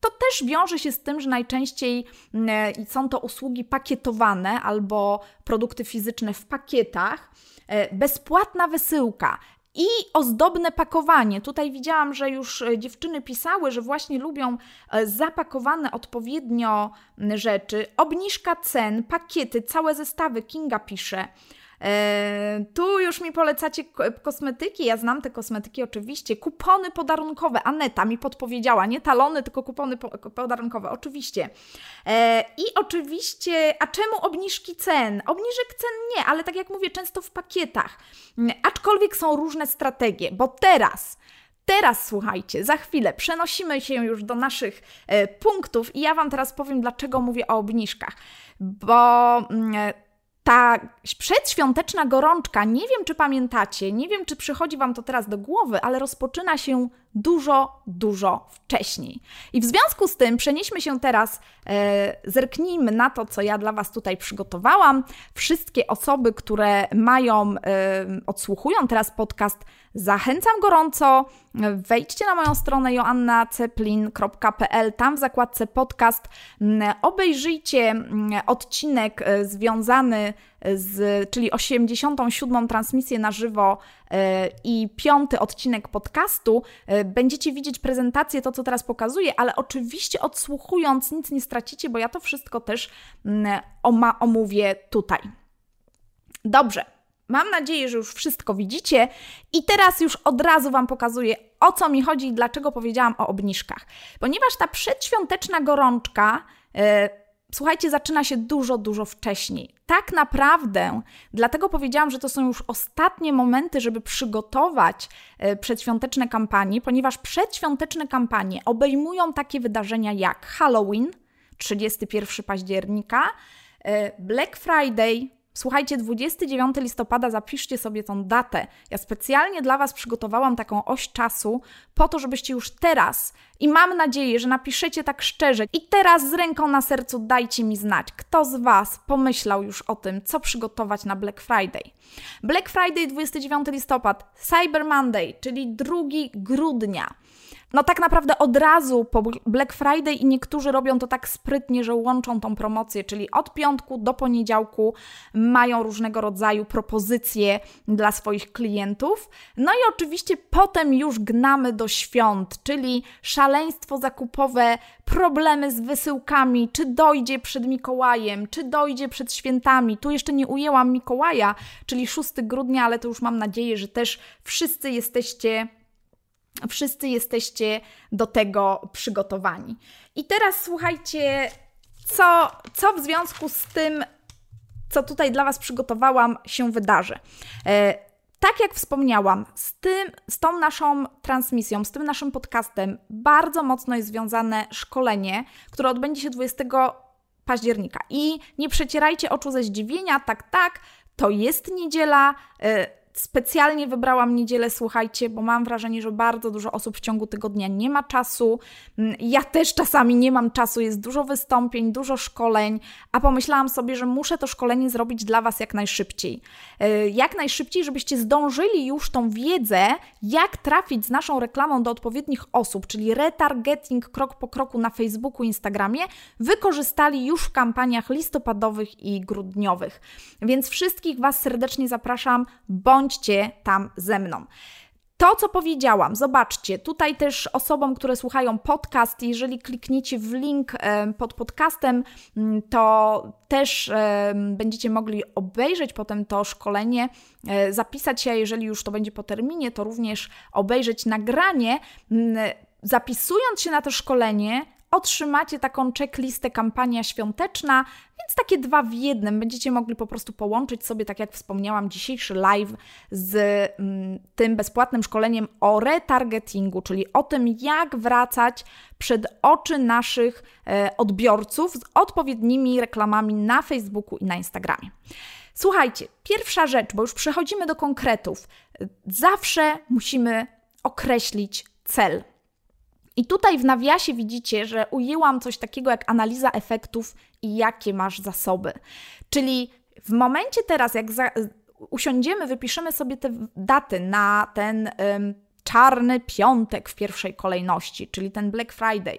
to 0.00 0.08
też 0.10 0.48
wiąże 0.48 0.78
się 0.78 0.92
z 0.92 1.02
tym, 1.02 1.20
że 1.20 1.28
najczęściej 1.28 2.04
mm, 2.34 2.48
e, 2.80 2.86
są 2.86 3.08
to 3.08 3.18
usługi 3.18 3.64
pakietowane 3.64 4.60
albo 4.62 5.20
produkty 5.44 5.84
fizyczne 5.84 6.34
w 6.34 6.46
pakietach, 6.46 7.30
e, 7.66 7.94
bezpłatna 7.94 8.68
wysyłka. 8.68 9.38
I 9.74 9.86
ozdobne 10.14 10.72
pakowanie. 10.72 11.40
Tutaj 11.40 11.72
widziałam, 11.72 12.14
że 12.14 12.30
już 12.30 12.62
e, 12.62 12.78
dziewczyny 12.78 13.22
pisały, 13.22 13.70
że 13.70 13.80
właśnie 13.80 14.18
lubią 14.18 14.56
zapakowane 15.04 15.90
odpowiednio 15.90 16.90
rzeczy. 17.34 17.86
Obniżka 17.96 18.56
cen, 18.56 19.02
pakiety, 19.02 19.62
całe 19.62 19.94
zestawy. 19.94 20.42
Kinga 20.42 20.78
pisze. 20.78 21.28
E, 21.82 22.64
tu 22.74 23.00
już 23.00 23.20
mi 23.20 23.32
polecacie 23.32 23.84
kosmetyki, 24.22 24.84
ja 24.84 24.96
znam 24.96 25.22
te 25.22 25.30
kosmetyki 25.30 25.82
oczywiście. 25.82 26.36
Kupony 26.36 26.90
podarunkowe, 26.90 27.62
Aneta 27.62 28.04
mi 28.04 28.18
podpowiedziała, 28.18 28.86
nie 28.86 29.00
talony, 29.00 29.42
tylko 29.42 29.62
kupony 29.62 29.96
podarunkowe, 30.34 30.90
oczywiście. 30.90 31.50
E, 32.06 32.44
I 32.56 32.62
oczywiście, 32.74 33.74
a 33.82 33.86
czemu 33.86 34.16
obniżki 34.22 34.76
cen? 34.76 35.22
Obniżek 35.26 35.74
cen 35.78 35.90
nie, 36.16 36.24
ale 36.24 36.44
tak 36.44 36.56
jak 36.56 36.70
mówię, 36.70 36.90
często 36.90 37.22
w 37.22 37.30
pakietach. 37.30 37.98
Aczkolwiek 38.62 39.16
są 39.16 39.36
różne 39.36 39.66
strategie, 39.66 40.30
bo 40.32 40.48
teraz 40.48 41.18
Teraz 41.64 42.06
słuchajcie, 42.06 42.64
za 42.64 42.76
chwilę 42.76 43.12
przenosimy 43.12 43.80
się 43.80 43.94
już 43.94 44.24
do 44.24 44.34
naszych 44.34 44.82
e, 45.06 45.28
punktów 45.28 45.96
i 45.96 46.00
ja 46.00 46.14
Wam 46.14 46.30
teraz 46.30 46.52
powiem, 46.52 46.80
dlaczego 46.80 47.20
mówię 47.20 47.46
o 47.46 47.58
obniżkach. 47.58 48.16
Bo 48.60 49.38
mm, 49.38 49.92
ta 50.50 50.78
przedświąteczna 51.18 52.06
gorączka, 52.06 52.64
nie 52.64 52.80
wiem 52.88 53.04
czy 53.04 53.14
pamiętacie, 53.14 53.92
nie 53.92 54.08
wiem 54.08 54.24
czy 54.24 54.36
przychodzi 54.36 54.76
Wam 54.76 54.94
to 54.94 55.02
teraz 55.02 55.28
do 55.28 55.38
głowy, 55.38 55.80
ale 55.80 55.98
rozpoczyna 55.98 56.58
się 56.58 56.88
dużo, 57.14 57.82
dużo 57.86 58.46
wcześniej. 58.50 59.20
I 59.52 59.60
w 59.60 59.64
związku 59.64 60.08
z 60.08 60.16
tym 60.16 60.36
przenieśmy 60.36 60.80
się 60.80 61.00
teraz, 61.00 61.40
e, 61.66 62.16
zerknijmy 62.24 62.92
na 62.92 63.10
to, 63.10 63.26
co 63.26 63.42
ja 63.42 63.58
dla 63.58 63.72
Was 63.72 63.92
tutaj 63.92 64.16
przygotowałam. 64.16 65.04
Wszystkie 65.34 65.86
osoby, 65.86 66.32
które 66.32 66.88
mają, 66.94 67.54
e, 67.54 68.06
odsłuchują 68.26 68.88
teraz 68.88 69.10
podcast, 69.10 69.64
zachęcam 69.94 70.52
gorąco. 70.62 71.24
Wejdźcie 71.88 72.26
na 72.26 72.34
moją 72.34 72.54
stronę 72.54 72.94
joannaceplin.pl, 72.94 74.92
tam 74.92 75.16
w 75.16 75.18
zakładce 75.18 75.66
podcast 75.66 76.28
obejrzyjcie 77.02 78.04
odcinek 78.46 79.22
e, 79.22 79.44
związany 79.44 80.34
z, 80.74 81.30
czyli 81.30 81.50
87. 81.50 82.68
transmisję 82.68 83.18
na 83.18 83.30
żywo 83.30 83.78
e, 84.10 84.48
i 84.64 84.88
piąty 84.96 85.38
odcinek 85.38 85.88
podcastu, 85.88 86.62
e, 86.86 87.04
będziecie 87.04 87.52
widzieć 87.52 87.78
prezentację, 87.78 88.42
to 88.42 88.52
co 88.52 88.62
teraz 88.62 88.82
pokazuję, 88.82 89.40
ale 89.40 89.56
oczywiście 89.56 90.20
odsłuchując 90.20 91.12
nic 91.12 91.30
nie 91.30 91.40
stracicie, 91.40 91.90
bo 91.90 91.98
ja 91.98 92.08
to 92.08 92.20
wszystko 92.20 92.60
też 92.60 92.90
mm, 93.26 93.60
omówię 94.20 94.74
tutaj. 94.90 95.18
Dobrze, 96.44 96.84
Mam 97.30 97.50
nadzieję, 97.50 97.88
że 97.88 97.96
już 97.96 98.14
wszystko 98.14 98.54
widzicie 98.54 99.08
i 99.52 99.64
teraz 99.64 100.00
już 100.00 100.16
od 100.16 100.40
razu 100.40 100.70
Wam 100.70 100.86
pokazuję, 100.86 101.36
o 101.60 101.72
co 101.72 101.88
mi 101.88 102.02
chodzi 102.02 102.26
i 102.26 102.32
dlaczego 102.32 102.72
powiedziałam 102.72 103.14
o 103.18 103.26
obniżkach. 103.26 103.86
Ponieważ 104.20 104.56
ta 104.58 104.68
przedświąteczna 104.68 105.60
gorączka 105.60 106.44
e, 106.74 107.10
słuchajcie, 107.52 107.90
zaczyna 107.90 108.24
się 108.24 108.36
dużo, 108.36 108.78
dużo 108.78 109.04
wcześniej. 109.04 109.74
Tak 109.86 110.12
naprawdę, 110.12 111.02
dlatego 111.34 111.68
powiedziałam, 111.68 112.10
że 112.10 112.18
to 112.18 112.28
są 112.28 112.46
już 112.46 112.64
ostatnie 112.66 113.32
momenty, 113.32 113.80
żeby 113.80 114.00
przygotować 114.00 115.08
e, 115.38 115.56
przedświąteczne 115.56 116.28
kampanie, 116.28 116.80
ponieważ 116.80 117.18
przedświąteczne 117.18 118.08
kampanie 118.08 118.60
obejmują 118.64 119.32
takie 119.32 119.60
wydarzenia 119.60 120.12
jak 120.12 120.46
Halloween, 120.46 121.10
31 121.58 122.44
października, 122.44 123.22
e, 123.84 124.22
Black 124.22 124.56
Friday, 124.56 125.39
Słuchajcie, 125.60 125.96
29 125.96 126.76
listopada, 126.76 127.30
zapiszcie 127.30 127.78
sobie 127.78 128.04
tą 128.04 128.24
datę. 128.24 128.66
Ja 128.90 128.98
specjalnie 128.98 129.62
dla 129.62 129.78
Was 129.78 129.92
przygotowałam 129.92 130.56
taką 130.56 130.84
oś 130.84 131.12
czasu, 131.12 131.60
po 131.94 132.08
to, 132.08 132.18
żebyście 132.18 132.52
już 132.52 132.70
teraz, 132.70 133.32
i 133.60 133.68
mam 133.68 133.96
nadzieję, 133.96 134.38
że 134.38 134.48
napiszecie 134.48 135.04
tak 135.04 135.22
szczerze, 135.22 135.64
i 135.72 135.88
teraz 135.88 136.30
z 136.30 136.34
ręką 136.34 136.68
na 136.68 136.82
sercu 136.82 137.18
dajcie 137.18 137.64
mi 137.64 137.76
znać, 137.76 138.12
kto 138.12 138.44
z 138.44 138.56
Was 138.56 139.00
pomyślał 139.06 139.62
już 139.62 139.82
o 139.82 139.96
tym, 139.96 140.22
co 140.22 140.40
przygotować 140.40 141.04
na 141.04 141.16
Black 141.16 141.40
Friday. 141.40 141.82
Black 142.42 142.68
Friday 142.68 143.06
29 143.06 143.68
listopad, 143.68 144.32
Cyber 144.34 144.84
Monday, 144.84 145.34
czyli 145.40 145.74
2 145.74 145.94
grudnia 146.34 147.14
no 147.72 147.82
tak 147.82 148.00
naprawdę 148.00 148.38
od 148.38 148.56
razu 148.56 149.04
po 149.04 149.22
Black 149.46 149.72
Friday 149.72 150.14
i 150.14 150.26
niektórzy 150.26 150.72
robią 150.72 150.98
to 150.98 151.06
tak 151.06 151.28
sprytnie, 151.28 151.84
że 151.84 151.94
łączą 151.94 152.40
tą 152.40 152.56
promocję, 152.56 153.04
czyli 153.04 153.30
od 153.30 153.54
piątku 153.54 153.98
do 153.98 154.14
poniedziałku 154.14 154.94
mają 155.34 155.82
różnego 155.82 156.20
rodzaju 156.20 156.64
propozycje 156.64 157.60
dla 157.88 158.12
swoich 158.12 158.52
klientów. 158.52 159.30
No 159.56 159.72
i 159.72 159.76
oczywiście 159.94 160.36
potem 160.36 160.94
już 160.94 161.18
gnamy 161.18 161.72
do 161.72 161.88
świąt, 161.88 162.62
czyli 162.62 163.02
szaleństwo 163.22 163.98
zakupowe, 163.98 164.78
problemy 165.04 165.70
z 165.70 165.80
wysyłkami, 165.80 166.68
czy 166.72 166.86
dojdzie 166.86 167.38
przed 167.38 167.66
Mikołajem, 167.66 168.46
czy 168.48 168.64
dojdzie 168.64 169.08
przed 169.08 169.32
świętami. 169.32 169.96
Tu 169.96 170.10
jeszcze 170.10 170.32
nie 170.32 170.46
ujęłam 170.46 170.92
Mikołaja, 170.92 171.54
czyli 171.86 172.06
6 172.06 172.30
grudnia, 172.42 172.84
ale 172.84 172.98
to 172.98 173.08
już 173.08 173.22
mam 173.22 173.38
nadzieję, 173.38 173.76
że 173.76 173.88
też 173.88 174.18
wszyscy 174.44 174.90
jesteście 174.90 175.68
Wszyscy 176.68 177.08
jesteście 177.08 177.80
do 178.12 178.26
tego 178.26 178.90
przygotowani. 178.92 179.76
I 180.14 180.24
teraz 180.24 180.62
słuchajcie, 180.64 181.50
co, 182.06 182.50
co 182.74 182.92
w 182.92 183.00
związku 183.00 183.48
z 183.48 183.64
tym, 183.64 184.04
co 184.90 185.02
tutaj 185.02 185.32
dla 185.32 185.44
Was 185.44 185.58
przygotowałam, 185.58 186.38
się 186.46 186.72
wydarzy. 186.72 187.18
E, 187.66 187.94
tak 188.40 188.60
jak 188.60 188.74
wspomniałam, 188.74 189.46
z, 189.54 189.72
tym, 189.72 190.10
z 190.30 190.38
tą 190.38 190.58
naszą 190.58 191.04
transmisją, 191.22 191.84
z 191.84 191.90
tym 191.90 192.04
naszym 192.04 192.32
podcastem, 192.32 192.98
bardzo 193.10 193.62
mocno 193.62 193.96
jest 193.96 194.08
związane 194.08 194.66
szkolenie, 194.70 195.44
które 195.70 195.88
odbędzie 195.88 196.22
się 196.22 196.30
20 196.30 196.64
października. 197.44 198.00
I 198.10 198.38
nie 198.58 198.68
przecierajcie 198.68 199.30
oczu 199.30 199.50
ze 199.50 199.62
zdziwienia, 199.62 200.20
tak, 200.20 200.50
tak, 200.50 200.80
to 201.16 201.30
jest 201.30 201.70
niedziela. 201.74 202.34
Specjalnie 203.20 203.86
wybrałam 203.86 204.34
niedzielę, 204.34 204.70
słuchajcie, 204.70 205.28
bo 205.28 205.42
mam 205.42 205.64
wrażenie, 205.64 206.02
że 206.02 206.12
bardzo 206.12 206.50
dużo 206.50 206.72
osób 206.72 206.96
w 206.96 207.00
ciągu 207.00 207.26
tygodnia 207.26 207.68
nie 207.68 207.90
ma 207.90 208.02
czasu. 208.02 208.60
Mm, 208.98 209.16
ja 209.18 209.42
też 209.42 209.74
czasami 209.74 210.14
nie 210.14 210.32
mam 210.32 210.50
czasu, 210.50 210.80
jest 210.80 211.00
dużo 211.00 211.24
wystąpień, 211.24 211.92
dużo 211.92 212.16
szkoleń, 212.16 212.80
a 213.12 213.20
pomyślałam 213.20 213.68
sobie, 213.68 213.96
że 213.96 214.06
muszę 214.06 214.38
to 214.38 214.46
szkolenie 214.46 214.90
zrobić 214.90 215.24
dla 215.24 215.42
Was 215.42 215.60
jak 215.60 215.74
najszybciej. 215.74 216.40
E, 216.78 217.08
jak 217.08 217.36
najszybciej, 217.36 217.84
żebyście 217.84 218.18
zdążyli 218.18 218.86
już 218.86 219.10
tą 219.10 219.30
wiedzę, 219.30 219.86
jak 220.22 220.56
trafić 220.56 221.06
z 221.06 221.10
naszą 221.10 221.40
reklamą 221.40 221.82
do 221.82 221.90
odpowiednich 221.90 222.44
osób, 222.52 222.86
czyli 222.86 223.14
retargeting 223.14 224.08
krok 224.08 224.34
po 224.34 224.48
kroku 224.48 224.78
na 224.78 224.90
Facebooku, 224.90 225.44
Instagramie, 225.44 226.02
wykorzystali 226.40 227.26
już 227.26 227.42
w 227.42 227.52
kampaniach 227.52 228.10
listopadowych 228.10 229.02
i 229.02 229.20
grudniowych. 229.20 230.00
Więc 230.42 230.68
wszystkich 230.68 231.20
Was 231.20 231.40
serdecznie 231.40 231.88
zapraszam, 231.88 232.46
bądź 232.68 233.09
bądźcie 233.10 233.50
tam 233.62 233.90
ze 233.96 234.18
mną. 234.18 234.46
To, 235.16 235.36
co 235.36 235.48
powiedziałam, 235.48 236.16
zobaczcie, 236.16 236.78
tutaj 236.78 237.16
też 237.16 237.46
osobom, 237.46 237.94
które 237.94 238.16
słuchają 238.16 238.58
podcast, 238.58 239.22
jeżeli 239.22 239.58
klikniecie 239.58 240.18
w 240.18 240.32
link 240.32 240.72
pod 241.18 241.34
podcastem, 241.34 242.04
mm, 242.36 242.62
to 242.62 243.32
też 243.48 243.92
będziecie 244.34 244.90
mogli 244.90 245.22
obejrzeć 245.34 245.92
potem 245.92 246.24
to 246.24 246.44
szkolenie, 246.44 247.08
e, 247.48 247.72
zapisać 247.72 248.22
się, 248.22 248.36
jeżeli 248.36 248.66
już 248.66 248.84
to 248.84 248.90
będzie 248.90 249.12
po 249.12 249.22
terminie, 249.22 249.70
to 249.70 249.84
również 249.84 250.30
obejrzeć 250.52 251.06
nagranie. 251.06 251.80
Mm, 252.10 252.50
zapisując 252.82 253.60
się 253.60 253.70
na 253.70 253.82
to 253.82 253.90
szkolenie, 253.90 254.66
otrzymacie 254.90 255.58
taką 255.58 255.92
checklistę 255.98 256.50
kampania 256.50 257.02
świąteczna, 257.02 257.84
więc 258.20 258.34
takie 258.36 258.58
dwa 258.58 258.82
w 258.82 258.92
jednym. 258.92 259.40
Będziecie 259.40 259.70
mogli 259.70 259.96
po 259.96 260.06
prostu 260.06 260.32
połączyć 260.32 260.86
sobie, 260.86 261.04
tak 261.04 261.18
jak 261.18 261.32
wspomniałam, 261.32 261.90
dzisiejszy 261.90 262.34
live 262.34 262.72
z 263.10 263.34
mm, 263.78 264.18
tym 264.34 264.56
bezpłatnym 264.56 265.02
szkoleniem 265.02 265.48
o 265.60 265.80
retargetingu, 265.80 266.82
czyli 266.82 267.12
o 267.12 267.22
tym, 267.22 267.48
jak 267.48 267.96
wracać 267.96 268.64
przed 268.98 269.26
oczy 269.42 269.78
naszych 269.78 270.42
e, 270.66 270.90
odbiorców 270.96 271.72
z 271.72 271.80
odpowiednimi 271.94 272.80
reklamami 272.80 273.34
na 273.34 273.62
Facebooku 273.62 274.18
i 274.18 274.24
na 274.24 274.36
Instagramie. 274.36 274.90
Słuchajcie, 275.54 276.06
pierwsza 276.22 276.66
rzecz, 276.66 276.94
bo 276.94 277.02
już 277.02 277.14
przechodzimy 277.14 277.66
do 277.66 277.76
konkretów. 277.76 278.48
Zawsze 279.06 279.78
musimy 279.90 280.46
określić 280.82 281.64
cel. 281.84 282.24
I 283.20 283.24
tutaj 283.24 283.58
w 283.58 283.64
nawiasie 283.64 284.14
widzicie, 284.14 284.66
że 284.66 284.86
ujęłam 284.90 285.40
coś 285.40 285.58
takiego 285.58 285.90
jak 285.90 286.10
analiza 286.10 286.50
efektów 286.50 287.14
i 287.42 287.56
jakie 287.56 287.94
masz 287.94 288.18
zasoby. 288.18 288.72
Czyli 289.30 289.70
w 290.04 290.10
momencie 290.10 290.60
teraz, 290.66 290.94
jak 290.94 291.12
za, 291.12 291.30
usiądziemy, 291.90 292.46
wypiszemy 292.46 292.92
sobie 292.92 293.16
te 293.16 293.30
daty 293.56 294.00
na 294.00 294.46
ten 294.54 294.90
czarny 295.64 296.20
piątek 296.20 296.88
w 296.88 296.94
pierwszej 296.94 297.34
kolejności, 297.34 298.08
czyli 298.08 298.30
ten 298.30 298.50
Black 298.50 298.72
Friday. 298.72 299.18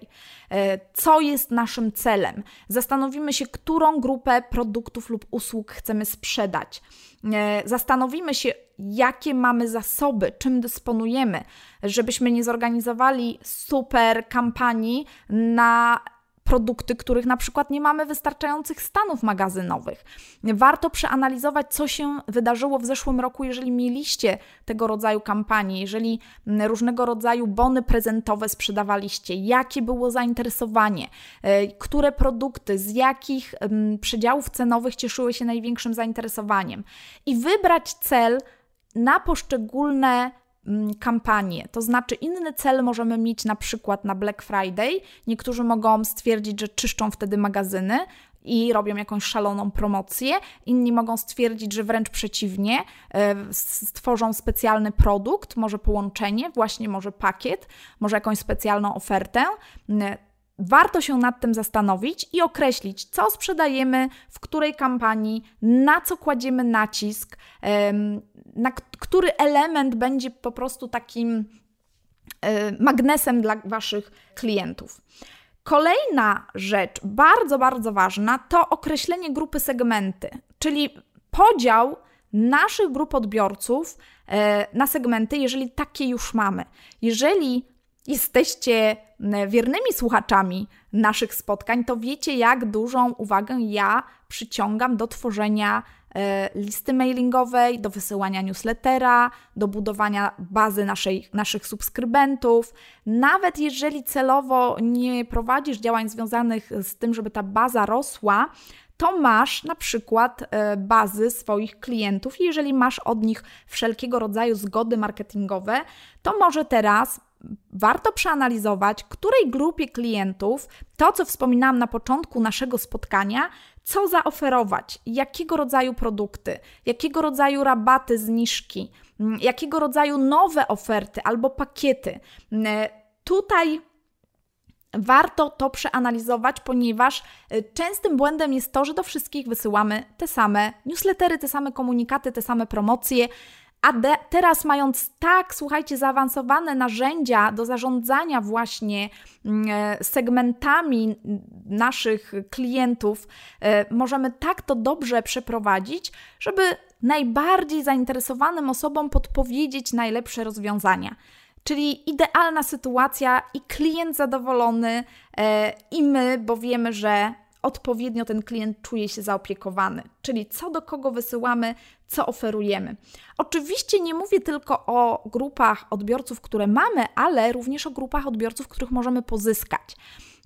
E, 0.50 0.80
co 0.94 1.20
jest 1.20 1.50
naszym 1.50 1.92
celem? 1.92 2.42
Zastanowimy 2.68 3.32
się, 3.32 3.46
którą 3.46 4.00
grupę 4.00 4.42
produktów 4.50 5.10
lub 5.10 5.26
usług 5.30 5.72
chcemy 5.72 6.04
sprzedać. 6.04 6.82
E, 7.32 7.62
zastanowimy 7.64 8.34
się, 8.34 8.52
jakie 8.78 9.34
mamy 9.34 9.68
zasoby, 9.68 10.32
czym 10.38 10.60
dysponujemy, 10.60 11.44
żebyśmy 11.82 12.30
nie 12.30 12.44
zorganizowali 12.44 13.38
super 13.42 14.28
kampanii 14.28 15.06
na 15.28 16.00
produkty, 16.44 16.96
których 16.96 17.26
na 17.26 17.36
przykład 17.36 17.70
nie 17.70 17.80
mamy 17.80 18.06
wystarczających 18.06 18.82
stanów 18.82 19.22
magazynowych. 19.22 20.04
Warto 20.44 20.90
przeanalizować, 20.90 21.74
co 21.74 21.88
się 21.88 22.20
wydarzyło 22.28 22.78
w 22.78 22.84
zeszłym 22.84 23.20
roku, 23.20 23.44
jeżeli 23.44 23.70
mieliście 23.70 24.38
tego 24.64 24.86
rodzaju 24.86 25.20
kampanie, 25.20 25.80
jeżeli 25.80 26.20
różnego 26.46 27.06
rodzaju 27.06 27.46
bony 27.46 27.82
prezentowe 27.82 28.48
sprzedawaliście, 28.48 29.34
jakie 29.34 29.82
było 29.82 30.10
zainteresowanie, 30.10 31.08
e, 31.42 31.66
które 31.66 32.12
produkty, 32.12 32.78
z 32.78 32.94
jakich 32.94 33.54
przedziałów 34.00 34.50
cenowych 34.50 34.96
cieszyły 34.96 35.32
się 35.32 35.44
największym 35.44 35.94
zainteresowaniem 35.94 36.84
i 37.26 37.36
wybrać 37.36 37.94
cel 37.94 38.38
na 38.94 39.20
poszczególne 39.20 40.41
kampanię. 41.00 41.68
To 41.72 41.82
znaczy, 41.82 42.14
inny 42.14 42.52
cel 42.52 42.82
możemy 42.82 43.18
mieć 43.18 43.44
na 43.44 43.56
przykład 43.56 44.04
na 44.04 44.14
Black 44.14 44.42
Friday. 44.42 45.00
Niektórzy 45.26 45.64
mogą 45.64 46.04
stwierdzić, 46.04 46.60
że 46.60 46.68
czyszczą 46.68 47.10
wtedy 47.10 47.38
magazyny 47.38 47.98
i 48.44 48.72
robią 48.72 48.96
jakąś 48.96 49.24
szaloną 49.24 49.70
promocję. 49.70 50.34
Inni 50.66 50.92
mogą 50.92 51.16
stwierdzić, 51.16 51.72
że 51.72 51.84
wręcz 51.84 52.10
przeciwnie, 52.10 52.78
e, 53.14 53.34
stworzą 53.52 54.32
specjalny 54.32 54.92
produkt, 54.92 55.56
może 55.56 55.78
połączenie, 55.78 56.50
właśnie 56.50 56.88
może 56.88 57.12
pakiet, 57.12 57.68
może 58.00 58.16
jakąś 58.16 58.38
specjalną 58.38 58.94
ofertę 58.94 59.44
warto 60.58 61.00
się 61.00 61.16
nad 61.16 61.40
tym 61.40 61.54
zastanowić 61.54 62.26
i 62.32 62.42
określić, 62.42 63.04
co 63.04 63.30
sprzedajemy, 63.30 64.08
w 64.30 64.40
której 64.40 64.74
kampanii, 64.74 65.42
na 65.62 66.00
co 66.00 66.16
kładziemy 66.16 66.64
nacisk, 66.64 67.36
na 68.56 68.72
który 68.98 69.36
element 69.36 69.94
będzie 69.94 70.30
po 70.30 70.52
prostu 70.52 70.88
takim 70.88 71.44
e, 72.40 72.72
magnesem 72.82 73.42
dla 73.42 73.56
Waszych 73.64 74.10
klientów. 74.34 75.00
Kolejna 75.62 76.46
rzecz, 76.54 77.00
bardzo, 77.04 77.58
bardzo 77.58 77.92
ważna, 77.92 78.38
to 78.38 78.68
określenie 78.68 79.32
grupy 79.32 79.60
segmenty, 79.60 80.30
czyli 80.58 80.90
podział 81.30 81.96
naszych 82.32 82.92
grup 82.92 83.14
odbiorców 83.14 83.98
e, 84.28 84.66
na 84.76 84.86
segmenty, 84.86 85.36
jeżeli 85.36 85.70
takie 85.70 86.08
już 86.08 86.34
mamy. 86.34 86.64
Jeżeli 87.02 87.71
jesteście 88.06 88.96
wiernymi 89.48 89.92
słuchaczami 89.92 90.68
naszych 90.92 91.34
spotkań, 91.34 91.84
to 91.84 91.96
wiecie, 91.96 92.34
jak 92.36 92.70
dużą 92.70 93.12
uwagę 93.12 93.56
ja 93.60 94.02
przyciągam 94.28 94.96
do 94.96 95.06
tworzenia 95.06 95.82
e, 96.14 96.50
listy 96.54 96.92
mailingowej, 96.92 97.78
do 97.78 97.90
wysyłania 97.90 98.42
newslettera, 98.42 99.30
do 99.56 99.68
budowania 99.68 100.34
bazy 100.38 100.84
naszej, 100.84 101.28
naszych 101.32 101.66
subskrybentów. 101.66 102.74
Nawet 103.06 103.58
jeżeli 103.58 104.04
celowo 104.04 104.76
nie 104.82 105.24
prowadzisz 105.24 105.78
działań 105.78 106.08
związanych 106.08 106.70
z 106.82 106.96
tym, 106.96 107.14
żeby 107.14 107.30
ta 107.30 107.42
baza 107.42 107.86
rosła, 107.86 108.48
to 108.96 109.18
masz 109.18 109.64
na 109.64 109.74
przykład 109.74 110.42
e, 110.50 110.76
bazy 110.76 111.30
swoich 111.30 111.80
klientów. 111.80 112.40
Jeżeli 112.40 112.74
masz 112.74 112.98
od 112.98 113.22
nich 113.22 113.44
wszelkiego 113.66 114.18
rodzaju 114.18 114.54
zgody 114.54 114.96
marketingowe, 114.96 115.80
to 116.22 116.38
może 116.38 116.64
teraz 116.64 117.20
warto 117.72 118.12
przeanalizować, 118.12 119.04
której 119.04 119.50
grupie 119.50 119.88
klientów 119.88 120.68
to, 120.96 121.12
co 121.12 121.24
wspominałam 121.24 121.78
na 121.78 121.86
początku 121.86 122.40
naszego 122.40 122.78
spotkania, 122.78 123.48
co 123.82 124.08
zaoferować, 124.08 124.98
jakiego 125.06 125.56
rodzaju 125.56 125.94
produkty, 125.94 126.58
jakiego 126.86 127.22
rodzaju 127.22 127.64
rabaty, 127.64 128.18
zniżki, 128.18 128.90
mm, 129.20 129.38
jakiego 129.40 129.80
rodzaju 129.80 130.18
nowe 130.18 130.68
oferty 130.68 131.20
albo 131.24 131.50
pakiety. 131.50 132.20
Mm, 132.52 132.88
tutaj 133.24 133.80
Warto 134.98 135.50
to 135.50 135.70
przeanalizować, 135.70 136.60
ponieważ 136.60 137.22
y, 137.52 137.64
częstym 137.74 138.16
błędem 138.16 138.52
jest 138.52 138.72
to, 138.72 138.84
że 138.84 138.94
do 138.94 139.02
wszystkich 139.02 139.48
wysyłamy 139.48 140.04
te 140.16 140.26
same 140.26 140.72
newslettery, 140.86 141.38
te 141.38 141.48
same 141.48 141.72
komunikaty, 141.72 142.32
te 142.32 142.42
same 142.42 142.66
promocje. 142.66 143.28
A 143.82 143.92
de- 143.92 144.16
teraz, 144.30 144.64
mając 144.64 145.10
tak, 145.18 145.54
słuchajcie, 145.54 145.96
zaawansowane 145.96 146.74
narzędzia 146.74 147.52
do 147.52 147.66
zarządzania 147.66 148.40
właśnie 148.40 149.08
mm, 149.44 149.70
e, 149.70 150.04
segmentami 150.04 151.16
naszych 151.66 152.32
klientów, 152.50 153.28
e, 153.60 153.94
możemy 153.94 154.30
tak 154.30 154.62
to 154.62 154.74
dobrze 154.74 155.22
przeprowadzić, 155.22 156.12
żeby 156.40 156.62
najbardziej 157.02 157.82
zainteresowanym 157.82 158.70
osobom 158.70 159.10
podpowiedzieć 159.10 159.92
najlepsze 159.92 160.44
rozwiązania. 160.44 161.16
Czyli 161.64 162.10
idealna 162.10 162.62
sytuacja 162.62 163.42
i 163.54 163.60
klient 163.60 164.16
zadowolony, 164.16 165.04
e, 165.38 165.72
i 165.90 166.02
my, 166.02 166.38
bo 166.38 166.56
wiemy, 166.56 166.92
że 166.92 167.34
odpowiednio 167.62 168.24
ten 168.24 168.42
klient 168.42 168.82
czuje 168.82 169.08
się 169.08 169.22
zaopiekowany. 169.22 170.02
Czyli 170.22 170.46
co 170.46 170.70
do 170.70 170.82
kogo 170.82 171.10
wysyłamy, 171.10 171.74
co 172.06 172.26
oferujemy. 172.26 172.96
Oczywiście 173.38 174.00
nie 174.00 174.14
mówię 174.14 174.40
tylko 174.40 174.86
o 174.86 175.28
grupach 175.28 175.86
odbiorców, 175.90 176.40
które 176.40 176.66
mamy, 176.66 177.04
ale 177.14 177.52
również 177.52 177.86
o 177.86 177.90
grupach 177.90 178.26
odbiorców, 178.26 178.68
których 178.68 178.90
możemy 178.90 179.22
pozyskać. 179.22 179.96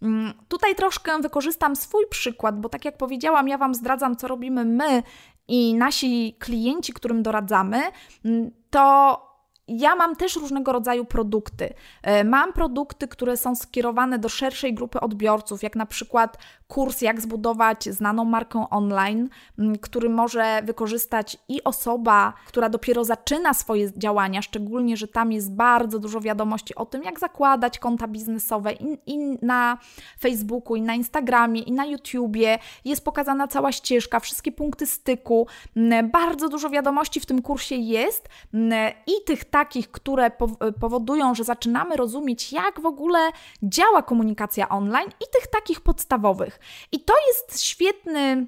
Mm, 0.03 0.33
tutaj 0.49 0.75
troszkę 0.75 1.19
wykorzystam 1.19 1.77
swój 1.77 2.07
przykład, 2.11 2.61
bo 2.61 2.69
tak 2.69 2.85
jak 2.85 2.97
powiedziałam, 2.97 3.49
ja 3.49 3.59
Wam 3.59 3.75
zdradzam, 3.75 4.17
co 4.17 4.29
robimy 4.29 4.65
my 4.65 5.03
i 5.49 5.75
nasi 5.75 6.37
klienci, 6.39 6.93
którym 6.93 7.23
doradzamy, 7.23 7.83
mm, 8.25 8.51
to 8.71 9.36
ja 9.69 9.97
mam 9.97 10.17
też 10.17 10.37
różnego 10.37 10.73
rodzaju 10.73 11.05
produkty. 11.05 11.75
E, 12.03 12.25
mam 12.25 12.53
produkty, 12.53 13.09
które 13.09 13.37
są 13.37 13.55
skierowane 13.55 14.19
do 14.19 14.29
szerszej 14.29 14.75
grupy 14.75 15.01
odbiorców, 15.01 15.63
jak 15.63 15.77
na 15.77 15.87
przykład 15.87 16.39
kurs 16.69 17.01
Jak 17.01 17.21
zbudować 17.21 17.85
znaną 17.85 18.25
markę 18.25 18.67
online, 18.71 19.29
który 19.81 20.09
może 20.09 20.63
wykorzystać 20.63 21.39
i 21.49 21.65
osoba, 21.65 22.33
która 22.47 22.69
dopiero 22.69 23.05
zaczyna 23.05 23.55
swoje 23.55 23.93
działania, 23.97 24.43
szczególnie, 24.43 24.97
że 24.97 25.09
tam 25.09 25.33
jest 25.33 25.53
bardzo 25.53 25.99
dużo 25.99 26.21
wiadomości 26.21 26.75
o 26.75 26.87
tym, 26.87 27.03
jak 27.03 27.21
zakładać 27.21 27.79
konta 27.79 28.09
biznesowe 28.09 28.73
i, 28.73 28.99
i 29.07 29.19
na 29.43 29.79
Facebooku, 30.21 30.77
i 30.77 30.83
na 30.83 30.95
Instagramie, 30.95 31.61
i 31.61 31.73
na 31.73 31.85
YouTubie. 31.85 32.59
Jest 32.85 33.05
pokazana 33.05 33.49
cała 33.49 33.73
ścieżka, 33.73 34.21
wszystkie 34.21 34.53
punkty 34.53 34.87
styku. 34.87 35.47
Bardzo 36.13 36.49
dużo 36.49 36.71
wiadomości 36.71 37.21
w 37.21 37.27
tym 37.27 37.43
kursie 37.43 37.75
jest 37.75 38.29
i 39.07 39.25
tych 39.27 39.45
takich, 39.57 39.91
które 39.91 40.31
powodują, 40.81 41.35
że 41.35 41.45
zaczynamy 41.45 41.97
rozumieć, 41.97 42.53
jak 42.53 42.81
w 42.81 42.87
ogóle 42.87 43.19
działa 43.63 44.03
komunikacja 44.03 44.69
online, 44.69 45.09
i 45.09 45.25
tych 45.33 45.47
takich 45.47 45.81
podstawowych. 45.81 46.61
I 46.93 47.01
to 47.01 47.15
jest 47.29 47.65
świetny 47.65 48.47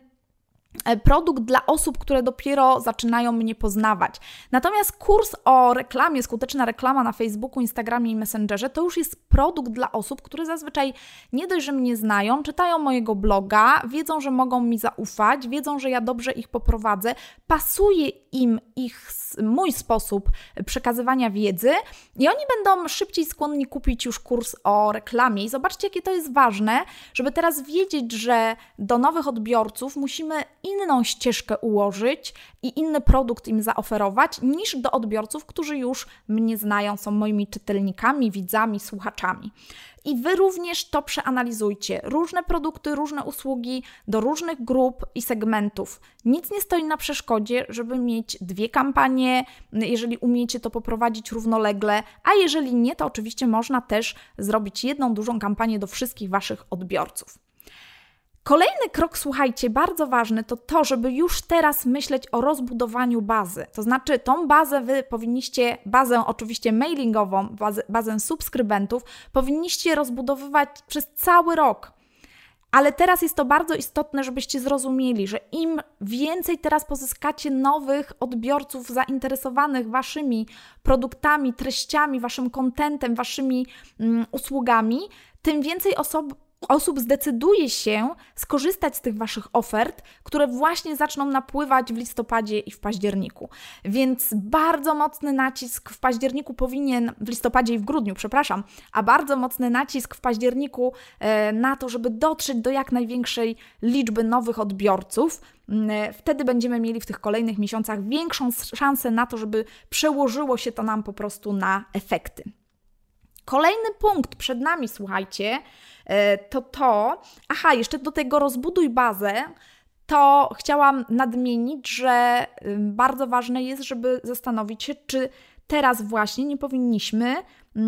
E, 0.84 0.96
produkt 0.96 1.42
dla 1.42 1.66
osób, 1.66 1.98
które 1.98 2.22
dopiero 2.22 2.80
zaczynają 2.80 3.32
mnie 3.32 3.54
poznawać. 3.54 4.16
Natomiast 4.52 4.92
kurs 4.92 5.36
o 5.44 5.74
reklamie, 5.74 6.22
skuteczna 6.22 6.64
reklama 6.64 7.02
na 7.02 7.12
Facebooku, 7.12 7.60
Instagramie 7.60 8.10
i 8.10 8.16
Messengerze 8.16 8.70
to 8.70 8.82
już 8.82 8.96
jest 8.96 9.28
produkt 9.28 9.72
dla 9.72 9.92
osób, 9.92 10.22
które 10.22 10.46
zazwyczaj 10.46 10.92
nie 11.32 11.46
dość, 11.46 11.66
że 11.66 11.72
mnie 11.72 11.96
znają, 11.96 12.42
czytają 12.42 12.78
mojego 12.78 13.14
bloga, 13.14 13.82
wiedzą, 13.88 14.20
że 14.20 14.30
mogą 14.30 14.60
mi 14.60 14.78
zaufać, 14.78 15.48
wiedzą, 15.48 15.78
że 15.78 15.90
ja 15.90 16.00
dobrze 16.00 16.32
ich 16.32 16.48
poprowadzę, 16.48 17.14
pasuje 17.46 18.08
im 18.32 18.60
ich 18.76 19.10
mój 19.42 19.72
sposób 19.72 20.30
przekazywania 20.66 21.30
wiedzy 21.30 21.72
i 22.16 22.28
oni 22.28 22.44
będą 22.54 22.88
szybciej 22.88 23.26
skłonni 23.26 23.66
kupić 23.66 24.04
już 24.04 24.18
kurs 24.18 24.56
o 24.64 24.92
reklamie. 24.92 25.44
I 25.44 25.48
zobaczcie, 25.48 25.86
jakie 25.86 26.02
to 26.02 26.14
jest 26.14 26.32
ważne, 26.32 26.80
żeby 27.14 27.32
teraz 27.32 27.62
wiedzieć, 27.62 28.12
że 28.12 28.56
do 28.78 28.98
nowych 28.98 29.28
odbiorców 29.28 29.96
musimy 29.96 30.34
inną 30.62 31.04
ścieżkę 31.04 31.58
ułożyć 31.58 32.34
i 32.62 32.80
inny 32.80 33.00
produkt 33.00 33.48
im 33.48 33.62
zaoferować 33.62 34.40
niż 34.42 34.76
do 34.76 34.90
odbiorców, 34.90 35.46
którzy 35.46 35.76
już 35.76 36.06
mnie 36.28 36.56
znają, 36.56 36.96
są 36.96 37.10
moimi 37.10 37.46
czytelnikami, 37.46 38.30
widzami, 38.30 38.80
słuchaczami. 38.80 39.52
I 40.08 40.16
Wy 40.16 40.36
również 40.36 40.90
to 40.90 41.02
przeanalizujcie. 41.02 42.00
Różne 42.04 42.42
produkty, 42.42 42.94
różne 42.94 43.24
usługi 43.24 43.82
do 44.08 44.20
różnych 44.20 44.64
grup 44.64 45.06
i 45.14 45.22
segmentów. 45.22 46.00
Nic 46.24 46.50
nie 46.50 46.60
stoi 46.60 46.84
na 46.84 46.96
przeszkodzie, 46.96 47.66
żeby 47.68 47.98
mieć 47.98 48.38
dwie 48.40 48.68
kampanie, 48.68 49.44
jeżeli 49.72 50.16
umiecie 50.16 50.60
to 50.60 50.70
poprowadzić 50.70 51.32
równolegle, 51.32 52.02
a 52.24 52.34
jeżeli 52.34 52.74
nie, 52.74 52.96
to 52.96 53.06
oczywiście 53.06 53.46
można 53.46 53.80
też 53.80 54.14
zrobić 54.38 54.84
jedną 54.84 55.14
dużą 55.14 55.38
kampanię 55.38 55.78
do 55.78 55.86
wszystkich 55.86 56.30
Waszych 56.30 56.64
odbiorców. 56.70 57.47
Kolejny 58.48 58.88
krok, 58.92 59.18
słuchajcie, 59.18 59.70
bardzo 59.70 60.06
ważny, 60.06 60.44
to 60.44 60.56
to, 60.56 60.84
żeby 60.84 61.12
już 61.12 61.42
teraz 61.42 61.86
myśleć 61.86 62.24
o 62.32 62.40
rozbudowaniu 62.40 63.22
bazy. 63.22 63.66
To 63.72 63.82
znaczy, 63.82 64.18
tą 64.18 64.46
bazę 64.46 64.80
wy 64.80 65.02
powinniście, 65.02 65.78
bazę 65.86 66.26
oczywiście 66.26 66.72
mailingową, 66.72 67.48
bazę, 67.48 67.82
bazę 67.88 68.20
subskrybentów, 68.20 69.02
powinniście 69.32 69.94
rozbudowywać 69.94 70.68
przez 70.86 71.08
cały 71.14 71.56
rok. 71.56 71.92
Ale 72.70 72.92
teraz 72.92 73.22
jest 73.22 73.34
to 73.34 73.44
bardzo 73.44 73.74
istotne, 73.74 74.24
żebyście 74.24 74.60
zrozumieli, 74.60 75.26
że 75.26 75.40
im 75.52 75.80
więcej 76.00 76.58
teraz 76.58 76.84
pozyskacie 76.84 77.50
nowych 77.50 78.12
odbiorców 78.20 78.86
zainteresowanych 78.86 79.90
waszymi 79.90 80.46
produktami, 80.82 81.54
treściami, 81.54 82.20
waszym 82.20 82.50
kontentem, 82.50 83.14
waszymi 83.14 83.66
mm, 84.00 84.26
usługami, 84.30 85.00
tym 85.42 85.62
więcej 85.62 85.96
osób 85.96 86.47
osób 86.68 87.00
zdecyduje 87.00 87.70
się 87.70 88.08
skorzystać 88.34 88.96
z 88.96 89.00
tych 89.00 89.16
Waszych 89.16 89.48
ofert, 89.52 90.02
które 90.22 90.46
właśnie 90.46 90.96
zaczną 90.96 91.24
napływać 91.24 91.92
w 91.92 91.96
listopadzie 91.96 92.58
i 92.58 92.70
w 92.70 92.80
październiku. 92.80 93.48
Więc 93.84 94.34
bardzo 94.34 94.94
mocny 94.94 95.32
nacisk 95.32 95.90
w 95.90 95.98
październiku 95.98 96.54
powinien, 96.54 97.12
w 97.20 97.28
listopadzie 97.28 97.74
i 97.74 97.78
w 97.78 97.84
grudniu, 97.84 98.14
przepraszam, 98.14 98.64
a 98.92 99.02
bardzo 99.02 99.36
mocny 99.36 99.70
nacisk 99.70 100.14
w 100.14 100.20
październiku 100.20 100.92
e, 101.20 101.52
na 101.52 101.76
to, 101.76 101.88
żeby 101.88 102.10
dotrzeć 102.10 102.56
do 102.56 102.70
jak 102.70 102.92
największej 102.92 103.56
liczby 103.82 104.24
nowych 104.24 104.58
odbiorców. 104.58 105.40
Mm, 105.68 106.12
wtedy 106.12 106.44
będziemy 106.44 106.80
mieli 106.80 107.00
w 107.00 107.06
tych 107.06 107.20
kolejnych 107.20 107.58
miesiącach 107.58 108.08
większą 108.08 108.50
szansę 108.74 109.10
na 109.10 109.26
to, 109.26 109.36
żeby 109.36 109.64
przełożyło 109.90 110.56
się 110.56 110.72
to 110.72 110.82
nam 110.82 111.02
po 111.02 111.12
prostu 111.12 111.52
na 111.52 111.84
efekty. 111.94 112.42
Kolejny 113.48 113.94
punkt 113.98 114.36
przed 114.36 114.60
nami, 114.60 114.88
słuchajcie, 114.88 115.58
e, 116.06 116.38
to 116.38 116.62
to, 116.62 117.22
aha, 117.48 117.74
jeszcze 117.74 117.98
do 117.98 118.12
tego 118.12 118.38
rozbuduj 118.38 118.90
bazę, 118.90 119.34
to 120.06 120.50
chciałam 120.58 121.04
nadmienić, 121.08 121.88
że 121.88 122.46
bardzo 122.78 123.26
ważne 123.26 123.62
jest, 123.62 123.82
żeby 123.82 124.20
zastanowić 124.24 124.82
się, 124.82 124.94
czy 125.06 125.28
teraz 125.66 126.02
właśnie 126.02 126.44
nie 126.44 126.56
powinniśmy 126.56 127.36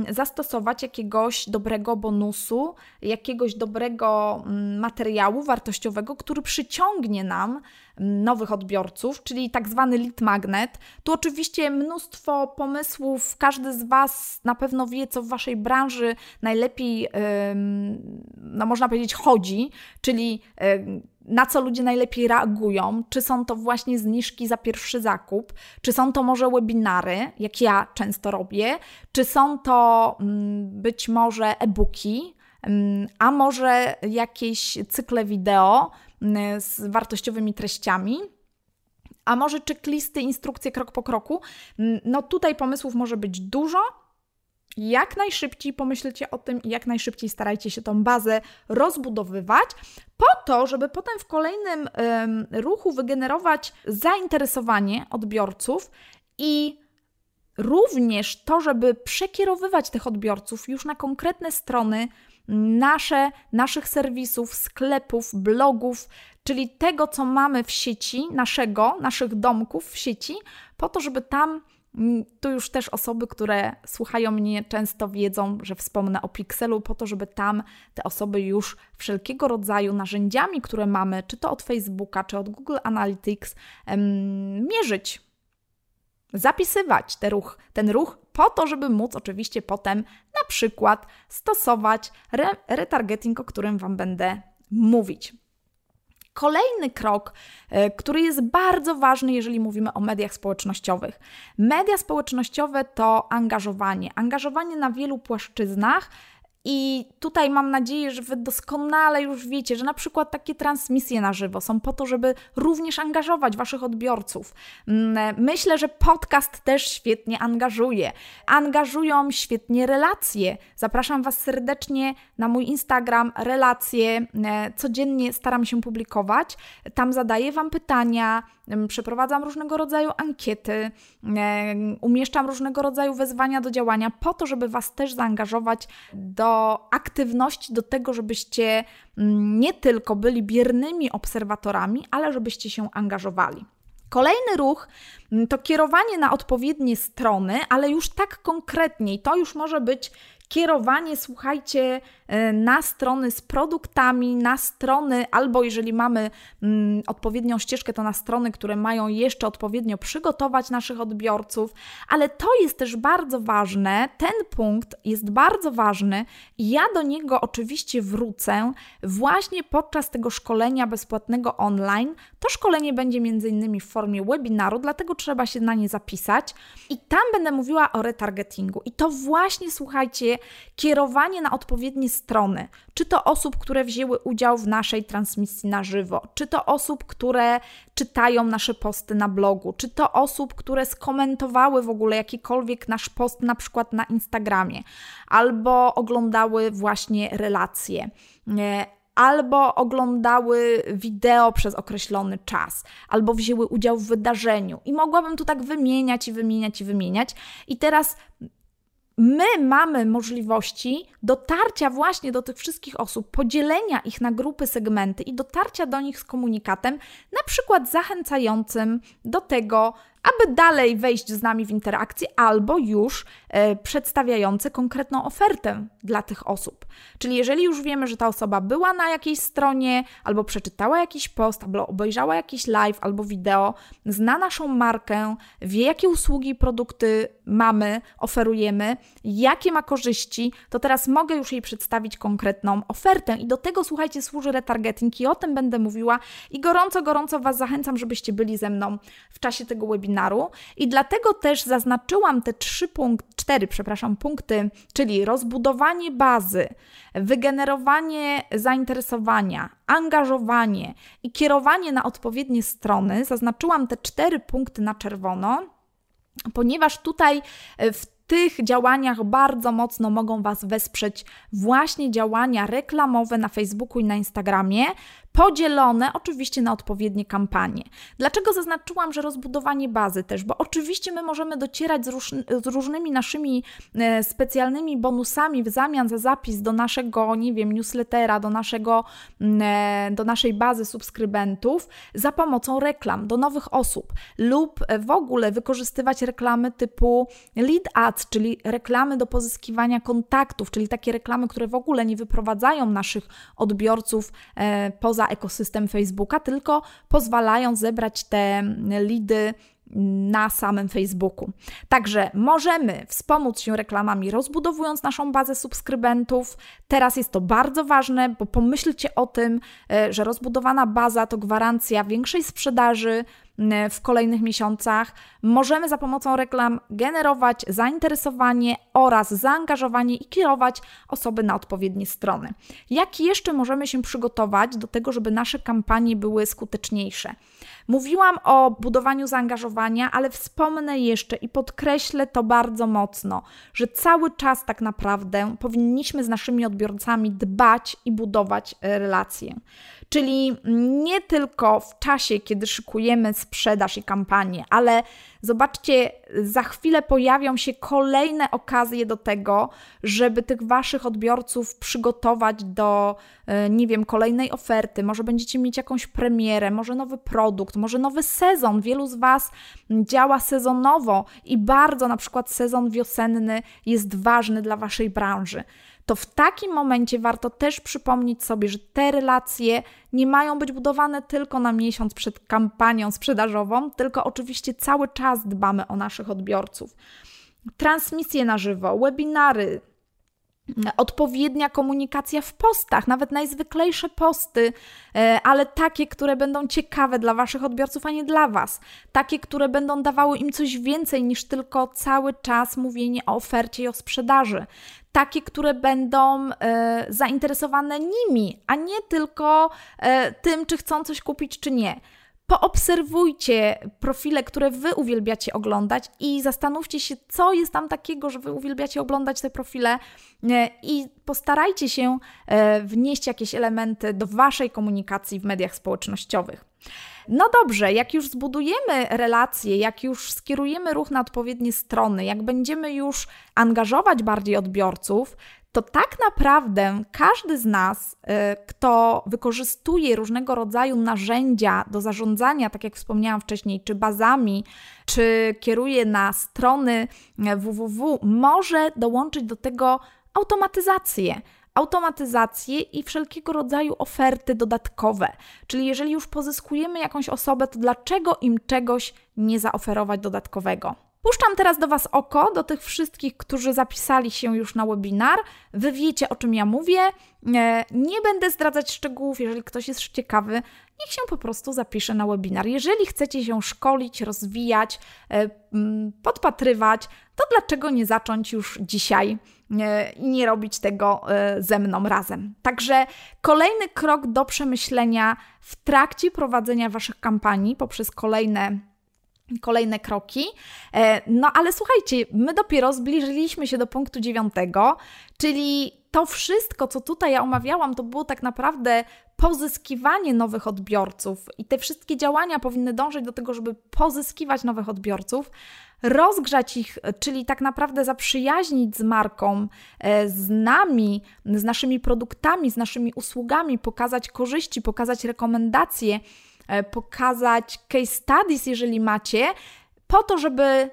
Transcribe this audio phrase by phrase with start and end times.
[0.09, 7.61] zastosować jakiegoś dobrego bonusu, jakiegoś dobrego mm, materiału wartościowego, który przyciągnie nam
[7.97, 10.79] mm, nowych odbiorców, czyli tak zwany lead magnet.
[11.05, 17.09] Tu oczywiście mnóstwo pomysłów, każdy z Was na pewno wie, co w Waszej branży najlepiej,
[18.37, 20.41] no można powiedzieć, chodzi, czyli
[21.25, 26.13] na co ludzie najlepiej reagują, czy są to właśnie zniżki za pierwszy zakup, czy są
[26.13, 28.79] to może webinary, jak ja często robię,
[29.13, 29.80] czy są to
[30.21, 35.91] mm, być może e-booki, mm, a może jakieś cykle wideo
[36.23, 38.19] mm, z wartościowymi treściami.
[39.25, 41.41] A może checklisty, instrukcje krok po kroku?
[42.05, 43.79] No tutaj pomysłów może być dużo,
[44.77, 49.71] jak najszybciej pomyślcie o tym i jak najszybciej starajcie się tą bazę rozbudowywać,
[50.17, 51.89] po to, żeby potem w kolejnym
[52.23, 55.91] ym, ruchu wygenerować zainteresowanie odbiorców
[56.39, 56.81] i
[57.61, 62.09] również to, żeby przekierowywać tych odbiorców już na konkretne strony
[62.49, 66.09] nasze, naszych serwisów, sklepów, blogów,
[66.45, 70.35] czyli tego, co mamy w sieci, naszego, naszych domków w sieci,
[70.77, 71.63] po to, żeby tam
[71.95, 76.95] mm, tu już też osoby, które słuchają mnie, często wiedzą, że wspomnę o Pixelu, po
[76.95, 77.63] to, żeby tam
[77.95, 82.77] te osoby już wszelkiego rodzaju narzędziami, które mamy, czy to od Facebooka, czy od Google
[82.85, 83.55] Analytics,
[83.87, 85.30] em, mierzyć,
[86.33, 89.99] zapisywać ten ruch, ten ruch po to, żeby móc oczywiście potem
[90.35, 95.35] na przykład stosować re retargeting, o którym Wam będę mówić.
[96.33, 97.33] Kolejny krok,
[97.71, 101.21] e, który jest bardzo ważny, jeżeli mówimy o mediach społecznościowych.
[101.59, 104.11] Media społecznościowe to angażowanie.
[104.15, 106.11] Angażowanie na wielu płaszczyznach,
[106.73, 111.33] i tutaj mam nadzieję, że Wy doskonale już wiecie, że na przykład takie transmisje na
[111.33, 114.55] żywo są po to, żeby również angażować Waszych odbiorców.
[114.89, 118.13] Mm, myślę, że podcast też świetnie angażuje.
[118.47, 120.57] Angażują świetnie relacje.
[120.77, 124.27] Zapraszam Was serdecznie na mój Instagram, relacje.
[124.45, 126.57] E, codziennie staram się publikować.
[126.95, 128.43] Tam zadaję Wam pytania,
[128.89, 130.91] przeprowadzam różnego rodzaju ankiety,
[132.01, 137.83] umieszczam różnego rodzaju wezwania do działania po to, żeby Was też zaangażować do aktywności, do
[137.83, 138.85] tego, żebyście
[139.61, 143.65] nie tylko byli biernymi obserwatorami, ale żebyście się angażowali.
[144.09, 144.89] Kolejny ruch
[145.49, 149.23] to kierowanie na odpowiednie strony, ale już tak konkretniej.
[149.23, 150.13] To już może być
[150.49, 152.01] kierowanie, słuchajcie, e,
[152.53, 156.31] na strony z produktami, na strony, albo jeżeli mamy
[156.63, 161.75] mm, odpowiednią ścieżkę, to na strony, które mają jeszcze odpowiednio przygotować naszych odbiorców,
[162.09, 166.25] ale to jest też bardzo ważne, ten punkt jest bardzo ważny
[166.59, 172.15] i ja do niego oczywiście wrócę właśnie podczas tego szkolenia bezpłatnego online.
[172.41, 176.55] To szkolenie będzie między innymi w formie webinaru, dlatego trzeba się na nie zapisać
[176.91, 178.83] i tam będę mówiła o retargetingu.
[178.85, 180.39] I to właśnie, słuchajcie,
[180.77, 186.23] kierowanie na odpowiednie strony, czy to osób, które wzięły udział w naszej transmisji na żywo,
[186.35, 187.61] czy to osób, które
[187.95, 193.43] czytają nasze posty na blogu, czy to osób, które skomentowały w ogóle jakikolwiek nasz post,
[193.43, 194.83] na przykład na Instagramie,
[195.29, 198.11] albo oglądały właśnie relacje
[199.15, 204.81] albo oglądały wideo przez określony czas, albo wzięły udział w wydarzeniu.
[204.85, 207.35] I mogłabym tu tak wymieniać i wymieniać i wymieniać.
[207.69, 208.17] I teraz
[209.21, 215.35] my mamy możliwości dotarcia właśnie do tych wszystkich osób, podzielenia ich na grupy, segmenty i
[215.35, 216.99] dotarcia do nich z komunikatem,
[217.33, 223.77] na przykład zachęcającym do tego, aby dalej wejść z nami w interakcję, albo już e,
[223.77, 226.87] przedstawiające konkretną ofertę dla tych osób.
[227.19, 231.65] Czyli jeżeli już wiemy, że ta osoba była na jakiejś stronie, albo przeczytała jakiś post,
[231.65, 233.75] albo obejrzała jakiś live, albo wideo,
[234.07, 241.09] zna naszą markę, wie jakie usługi i produkty mamy, oferujemy, jakie ma korzyści, to teraz
[241.09, 243.37] mogę już jej przedstawić konkretną ofertę.
[243.37, 246.19] I do tego, słuchajcie, służy retargeting i o tym będę mówiła.
[246.51, 248.99] I gorąco, gorąco Was zachęcam, żebyście byli ze mną
[249.31, 254.71] w czasie tego webinaru webinaru i dlatego też zaznaczyłam te trzy punkty, cztery, przepraszam, punkty,
[254.93, 256.69] czyli rozbudowanie bazy,
[257.15, 263.25] wygenerowanie zainteresowania, angażowanie i kierowanie na odpowiednie strony.
[263.25, 265.63] Zaznaczyłam te cztery punkty na czerwono,
[266.55, 267.43] ponieważ tutaj
[267.79, 274.17] w tych działaniach bardzo mocno mogą Was wesprzeć właśnie działania reklamowe na Facebooku i na
[274.17, 274.85] Instagramie,
[275.33, 277.83] podzielone oczywiście na odpowiednie kampanie.
[278.19, 280.45] Dlaczego zaznaczyłam, że rozbudowanie bazy też?
[280.45, 283.65] Bo oczywiście my możemy docierać z, róż, z różnymi naszymi
[283.95, 289.05] e, specjalnymi bonusami w zamian za zapis do naszego, nie wiem, newslettera, do, naszego,
[289.41, 295.53] mm, e, do naszej bazy subskrybentów za pomocą reklam do nowych osób lub w ogóle
[295.53, 301.75] wykorzystywać reklamy typu lead ads, czyli reklamy do pozyskiwania kontaktów, czyli takie reklamy, które w
[301.75, 308.63] ogóle nie wyprowadzają naszych odbiorców e, poza poza ekosystem Facebooka, tylko pozwalają zebrać te
[309.01, 309.55] lidy
[310.31, 311.51] na samym Facebooku.
[311.89, 316.59] Także możemy wspomóc się reklamami, rozbudowując naszą bazę subskrybentów.
[316.89, 319.61] Teraz jest to bardzo ważne, bo pomyślcie o tym,
[319.93, 323.25] e, że rozbudowana baza to gwarancja większej sprzedaży
[323.91, 325.13] w kolejnych miesiącach.
[325.43, 332.49] Możemy za pomocą reklam generować zainteresowanie oraz zaangażowanie i kierować osoby na odpowiednie strony.
[332.91, 337.35] Jak jeszcze możemy się przygotować do tego, żeby nasze kampanie były skuteczniejsze?
[337.91, 343.43] Mówiłam o budowaniu zaangażowania, ale wspomnę jeszcze i podkreślę to bardzo mocno,
[343.75, 349.55] że cały czas tak naprawdę powinniśmy z naszymi odbiorcami dbać i budować relacje.
[350.13, 350.57] Czyli
[351.05, 355.03] nie tylko w czasie, kiedy szykujemy sprzedaż i kampanię, ale
[355.43, 359.71] zobaczcie, za chwilę pojawią się kolejne okazje do tego,
[360.03, 365.03] żeby tych waszych odbiorców przygotować do, e, nie wiem, kolejnej oferty.
[365.03, 368.81] Może będziecie mieć jakąś premierę, może nowy produkt, może nowy sezon.
[368.81, 369.51] Wielu z was
[369.91, 375.65] działa sezonowo i bardzo na przykład sezon wiosenny jest ważny dla waszej branży
[376.11, 381.23] to w takim momencie warto też przypomnieć sobie, że te relacje nie mają być budowane
[381.23, 386.97] tylko na miesiąc przed kampanią sprzedażową, tylko oczywiście cały czas dbamy o naszych odbiorców.
[387.77, 389.81] Transmisje na żywo, webinary,
[390.97, 394.73] odpowiednia komunikacja w postach, nawet najzwyklejsze posty,
[395.15, 398.81] e, ale takie, które będą ciekawe dla Waszych odbiorców, a nie dla Was.
[399.13, 403.89] Takie, które będą dawały im coś więcej niż tylko cały czas mówienie o ofercie i
[403.89, 404.67] o sprzedaży
[405.13, 411.61] takie, które będą e, zainteresowane nimi, a nie tylko e, tym, czy chcą coś kupić,
[411.61, 412.01] czy nie.
[412.51, 418.53] Poobserwujcie profile, które Wy uwielbiacie oglądać i zastanówcie się, co jest tam takiego, że Wy
[418.53, 419.99] uwielbiacie oglądać te profile
[420.51, 426.65] e, i postarajcie się e, wnieść jakieś elementy do Waszej komunikacji w mediach społecznościowych.
[427.29, 432.93] No dobrze, jak już zbudujemy relacje, jak już skierujemy ruch na odpowiednie strony, jak będziemy
[432.93, 435.37] już angażować bardziej odbiorców,
[435.73, 438.17] to tak naprawdę każdy z nas, y,
[438.67, 444.65] kto wykorzystuje różnego rodzaju narzędzia do zarządzania, tak jak wspomniałam wcześniej, czy bazami,
[445.07, 447.09] czy kieruje na strony
[447.57, 450.01] www, może dołączyć do tego
[450.35, 451.41] automatyzację
[451.75, 455.33] automatyzację i wszelkiego rodzaju oferty dodatkowe.
[455.67, 461.10] Czyli jeżeli już pozyskujemy jakąś osobę, to dlaczego im czegoś nie zaoferować dodatkowego?
[461.23, 465.39] Puszczam teraz do Was oko, do tych wszystkich, którzy zapisali się już na webinar.
[465.73, 467.01] Wy wiecie, o czym ja mówię.
[467.55, 470.55] E, nie będę zdradzać szczegółów, jeżeli ktoś jest ciekawy,
[471.01, 472.67] niech się po prostu zapisze na webinar.
[472.67, 474.99] Jeżeli chcecie się szkolić, rozwijać,
[475.31, 475.51] e,
[476.23, 479.39] podpatrywać, to dlaczego nie zacząć już dzisiaj
[479.81, 481.21] e, i nie robić tego
[481.59, 482.55] ze mną razem?
[482.63, 483.07] Także
[483.41, 488.90] kolejny krok do przemyślenia w trakcie prowadzenia Waszych kampanii poprzez kolejne
[489.61, 490.45] kolejne kroki.
[490.95, 494.97] E, no ale słuchajcie, my dopiero zbliżyliśmy się do punktu dziewiątego,
[495.39, 499.05] czyli to wszystko, co tutaj ja omawiałam, to było tak naprawdę
[499.37, 505.51] pozyskiwanie nowych odbiorców i te wszystkie działania powinny dążyć do tego, żeby pozyskiwać nowych odbiorców,
[506.03, 509.69] rozgrzać ich, czyli tak naprawdę zaprzyjaźnić z marką,
[510.01, 516.21] e, z nami, z naszymi produktami, z naszymi usługami, pokazać korzyści, pokazać rekomendacje
[516.91, 519.47] pokazać case studies, jeżeli macie,
[520.07, 520.91] po to, żeby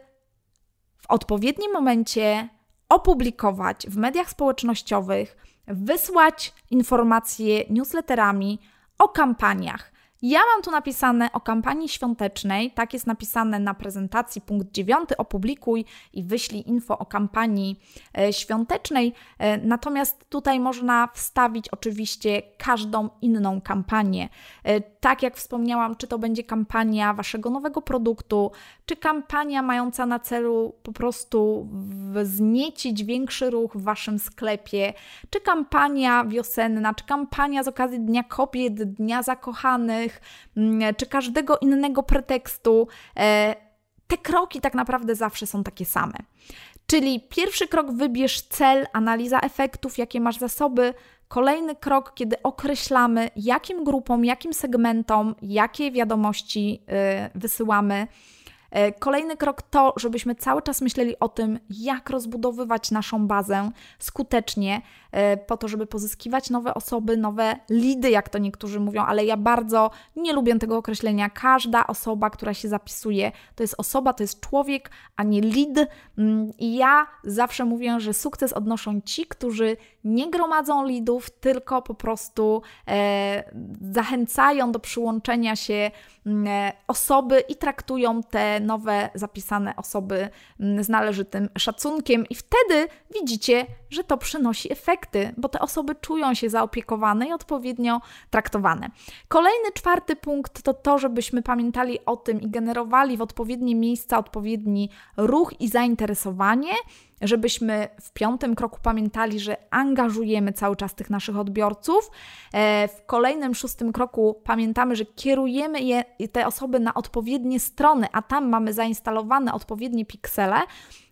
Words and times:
w 1.02 1.10
odpowiednim 1.10 1.74
momencie 1.74 2.50
opublikować 2.90 3.88
w 3.88 3.98
mediach 3.98 4.30
społecznościowych, 4.30 5.38
wysłać 5.68 6.54
informacje 6.72 7.64
newsletterami 7.70 8.60
o 8.98 9.10
kampaniach. 9.10 9.92
Ja 10.22 10.40
mam 10.54 10.62
tu 10.64 10.72
napisane 10.72 11.32
o 11.32 11.40
kampanii 11.40 11.90
świątecznej, 11.90 12.72
tak 12.72 12.94
jest 12.94 13.08
napisane 13.08 13.60
na 13.60 13.74
prezentacji, 13.74 14.42
punkt 14.42 14.72
9, 14.72 15.10
opublikuj 15.18 15.86
i 16.14 16.24
wyślij 16.24 16.70
info 16.70 16.98
o 16.98 17.06
kampanii 17.06 17.80
e, 18.18 18.34
świątecznej. 18.34 19.14
E, 19.40 19.58
natomiast 19.58 20.30
tutaj 20.30 20.60
można 20.60 21.08
wstawić 21.14 21.70
oczywiście 21.70 22.42
każdą 22.58 23.10
inną 23.22 23.62
kampanię. 23.62 24.30
Tak 25.00 25.24
jak 25.24 25.38
wspomniałam, 25.38 25.96
czy 25.96 26.08
to 26.08 26.20
będzie 26.20 26.44
kampania 26.44 27.14
waszego 27.14 27.50
nowego 27.50 27.82
produktu, 27.82 28.52
czy 28.86 28.96
kampania 28.96 29.62
mająca 29.62 30.06
na 30.06 30.20
celu 30.20 30.76
po 30.84 30.92
prostu 30.92 31.68
wzniecić 32.14 33.04
większy 33.04 33.50
ruch 33.50 33.78
w 33.78 33.84
waszym 33.84 34.20
sklepie, 34.20 34.94
czy 35.30 35.42
kampania 35.42 36.26
wiosenna, 36.26 36.94
czy 36.94 37.06
kampania 37.06 37.64
z 37.64 37.68
okazji 37.68 38.00
Dnia 38.00 38.24
Kobiet, 38.24 38.84
Dnia 38.84 39.24
Zakochanych 39.24 40.22
Mm, 40.58 40.96
czy 40.96 41.06
każdego 41.06 41.58
innego 41.58 42.04
pretekstu, 42.04 42.88
e, 43.18 43.56
te 44.08 44.18
kroki 44.18 44.62
tak 44.62 44.74
naprawdę 44.74 45.16
zawsze 45.16 45.48
są 45.48 45.64
takie 45.64 45.86
same. 45.86 46.14
Czyli 46.88 47.22
pierwszy 47.30 47.68
krok 47.68 47.92
wybierz 47.92 48.42
cel, 48.42 48.88
analiza 48.94 49.40
efektów, 49.40 49.98
jakie 49.98 50.22
masz 50.22 50.38
zasoby. 50.38 50.94
Kolejny 51.28 51.76
krok, 51.76 52.14
kiedy 52.14 52.42
określamy, 52.44 53.30
jakim 53.36 53.84
grupom, 53.84 54.26
jakim 54.26 54.54
segmentom, 54.54 55.36
jakie 55.42 55.92
wiadomości 55.92 56.82
y, 57.36 57.40
wysyłamy. 57.40 58.08
E, 58.72 58.92
kolejny 58.92 59.38
krok 59.38 59.62
to, 59.62 59.94
żebyśmy 59.98 60.36
cały 60.36 60.62
czas 60.62 60.82
myśleli 60.82 61.20
o 61.20 61.30
tym, 61.30 61.60
jak 61.70 62.10
rozbudowywać 62.10 62.92
naszą 62.92 63.28
bazę 63.28 63.72
skutecznie, 64.00 64.82
po 65.48 65.58
to, 65.58 65.68
żeby 65.68 65.88
pozyskiwać 65.88 66.50
nowe 66.50 66.74
osoby, 66.74 67.18
nowe 67.18 67.56
lidy, 67.70 68.10
jak 68.10 68.30
to 68.30 68.38
niektórzy 68.38 68.80
mówią, 68.80 69.02
ale 69.04 69.26
ja 69.26 69.38
bardzo 69.38 69.92
nie 70.16 70.34
lubię 70.34 70.60
tego 70.60 70.78
określenia. 70.78 71.30
Każda 71.30 71.88
osoba, 71.88 72.30
która 72.30 72.54
się 72.54 72.68
zapisuje, 72.68 73.32
to 73.56 73.64
jest 73.64 73.76
osoba, 73.78 74.14
to 74.14 74.24
jest 74.24 74.40
człowiek, 74.40 74.92
a 75.16 75.24
nie 75.24 75.42
lead. 75.42 75.90
Mm, 76.18 76.52
I 76.60 76.76
ja 76.76 77.08
zawsze 77.24 77.66
mówię, 77.66 78.00
że 78.00 78.14
sukces 78.14 78.54
odnoszą 78.54 79.02
ci, 79.02 79.26
którzy 79.26 79.78
nie 80.04 80.30
gromadzą 80.30 80.86
lidów, 80.86 81.30
tylko 81.30 81.82
po 81.82 81.94
prostu 81.94 82.62
e, 82.88 83.44
zachęcają 83.92 84.72
do 84.72 84.80
przyłączenia 84.80 85.56
się 85.56 85.92
mm, 86.26 86.48
e, 86.48 86.74
osoby 86.88 87.40
i 87.40 87.56
traktują 87.56 88.24
te 88.24 88.60
nowe 88.60 89.10
zapisane 89.14 89.76
osoby 89.76 90.30
mm, 90.60 90.84
z 90.84 90.90
należytym 90.90 91.50
szacunkiem, 91.58 92.26
i 92.30 92.36
wtedy 92.36 92.88
widzicie, 93.14 93.66
że 93.90 94.04
to 94.04 94.18
przynosi 94.18 94.74
efekty, 94.98 95.34
bo 95.38 95.50
te 95.50 95.60
osoby 95.60 95.96
czują 95.96 96.34
się 96.34 96.50
zaopiekowane 96.50 97.28
i 97.28 97.34
odpowiednio 97.34 98.02
traktowane. 98.30 98.90
Kolejny, 99.28 99.72
czwarty 99.74 100.16
punkt 100.16 100.62
to 100.62 100.74
to, 100.74 100.98
żebyśmy 100.98 101.42
pamiętali 101.42 102.00
o 102.06 102.16
tym 102.16 102.42
i 102.42 102.50
generowali 102.50 103.18
w 103.18 103.22
odpowiednie 103.22 103.76
miejsca 103.76 104.18
odpowiedni 104.18 104.90
ruch 105.18 105.62
i 105.62 105.68
zainteresowanie 105.68 106.74
żebyśmy 107.22 107.88
w 108.02 108.14
piątym 108.14 108.56
kroku 108.56 108.80
pamiętali, 108.84 109.40
że 109.40 109.58
angażujemy 109.72 110.54
cały 110.54 110.76
czas 110.76 110.96
tych 110.96 111.10
naszych 111.10 111.38
odbiorców. 111.38 112.12
E, 112.54 112.88
w 112.88 113.06
kolejnym, 113.06 113.56
szóstym 113.56 113.92
kroku 113.92 114.42
pamiętamy, 114.44 114.96
że 114.96 115.06
kierujemy 115.06 115.82
je, 115.82 116.04
te 116.32 116.48
osoby 116.48 116.80
na 116.80 116.94
odpowiednie 116.94 117.60
strony, 117.60 118.08
a 118.12 118.22
tam 118.22 118.50
mamy 118.50 118.74
zainstalowane 118.74 119.54
odpowiednie 119.54 120.06
piksele. 120.06 120.56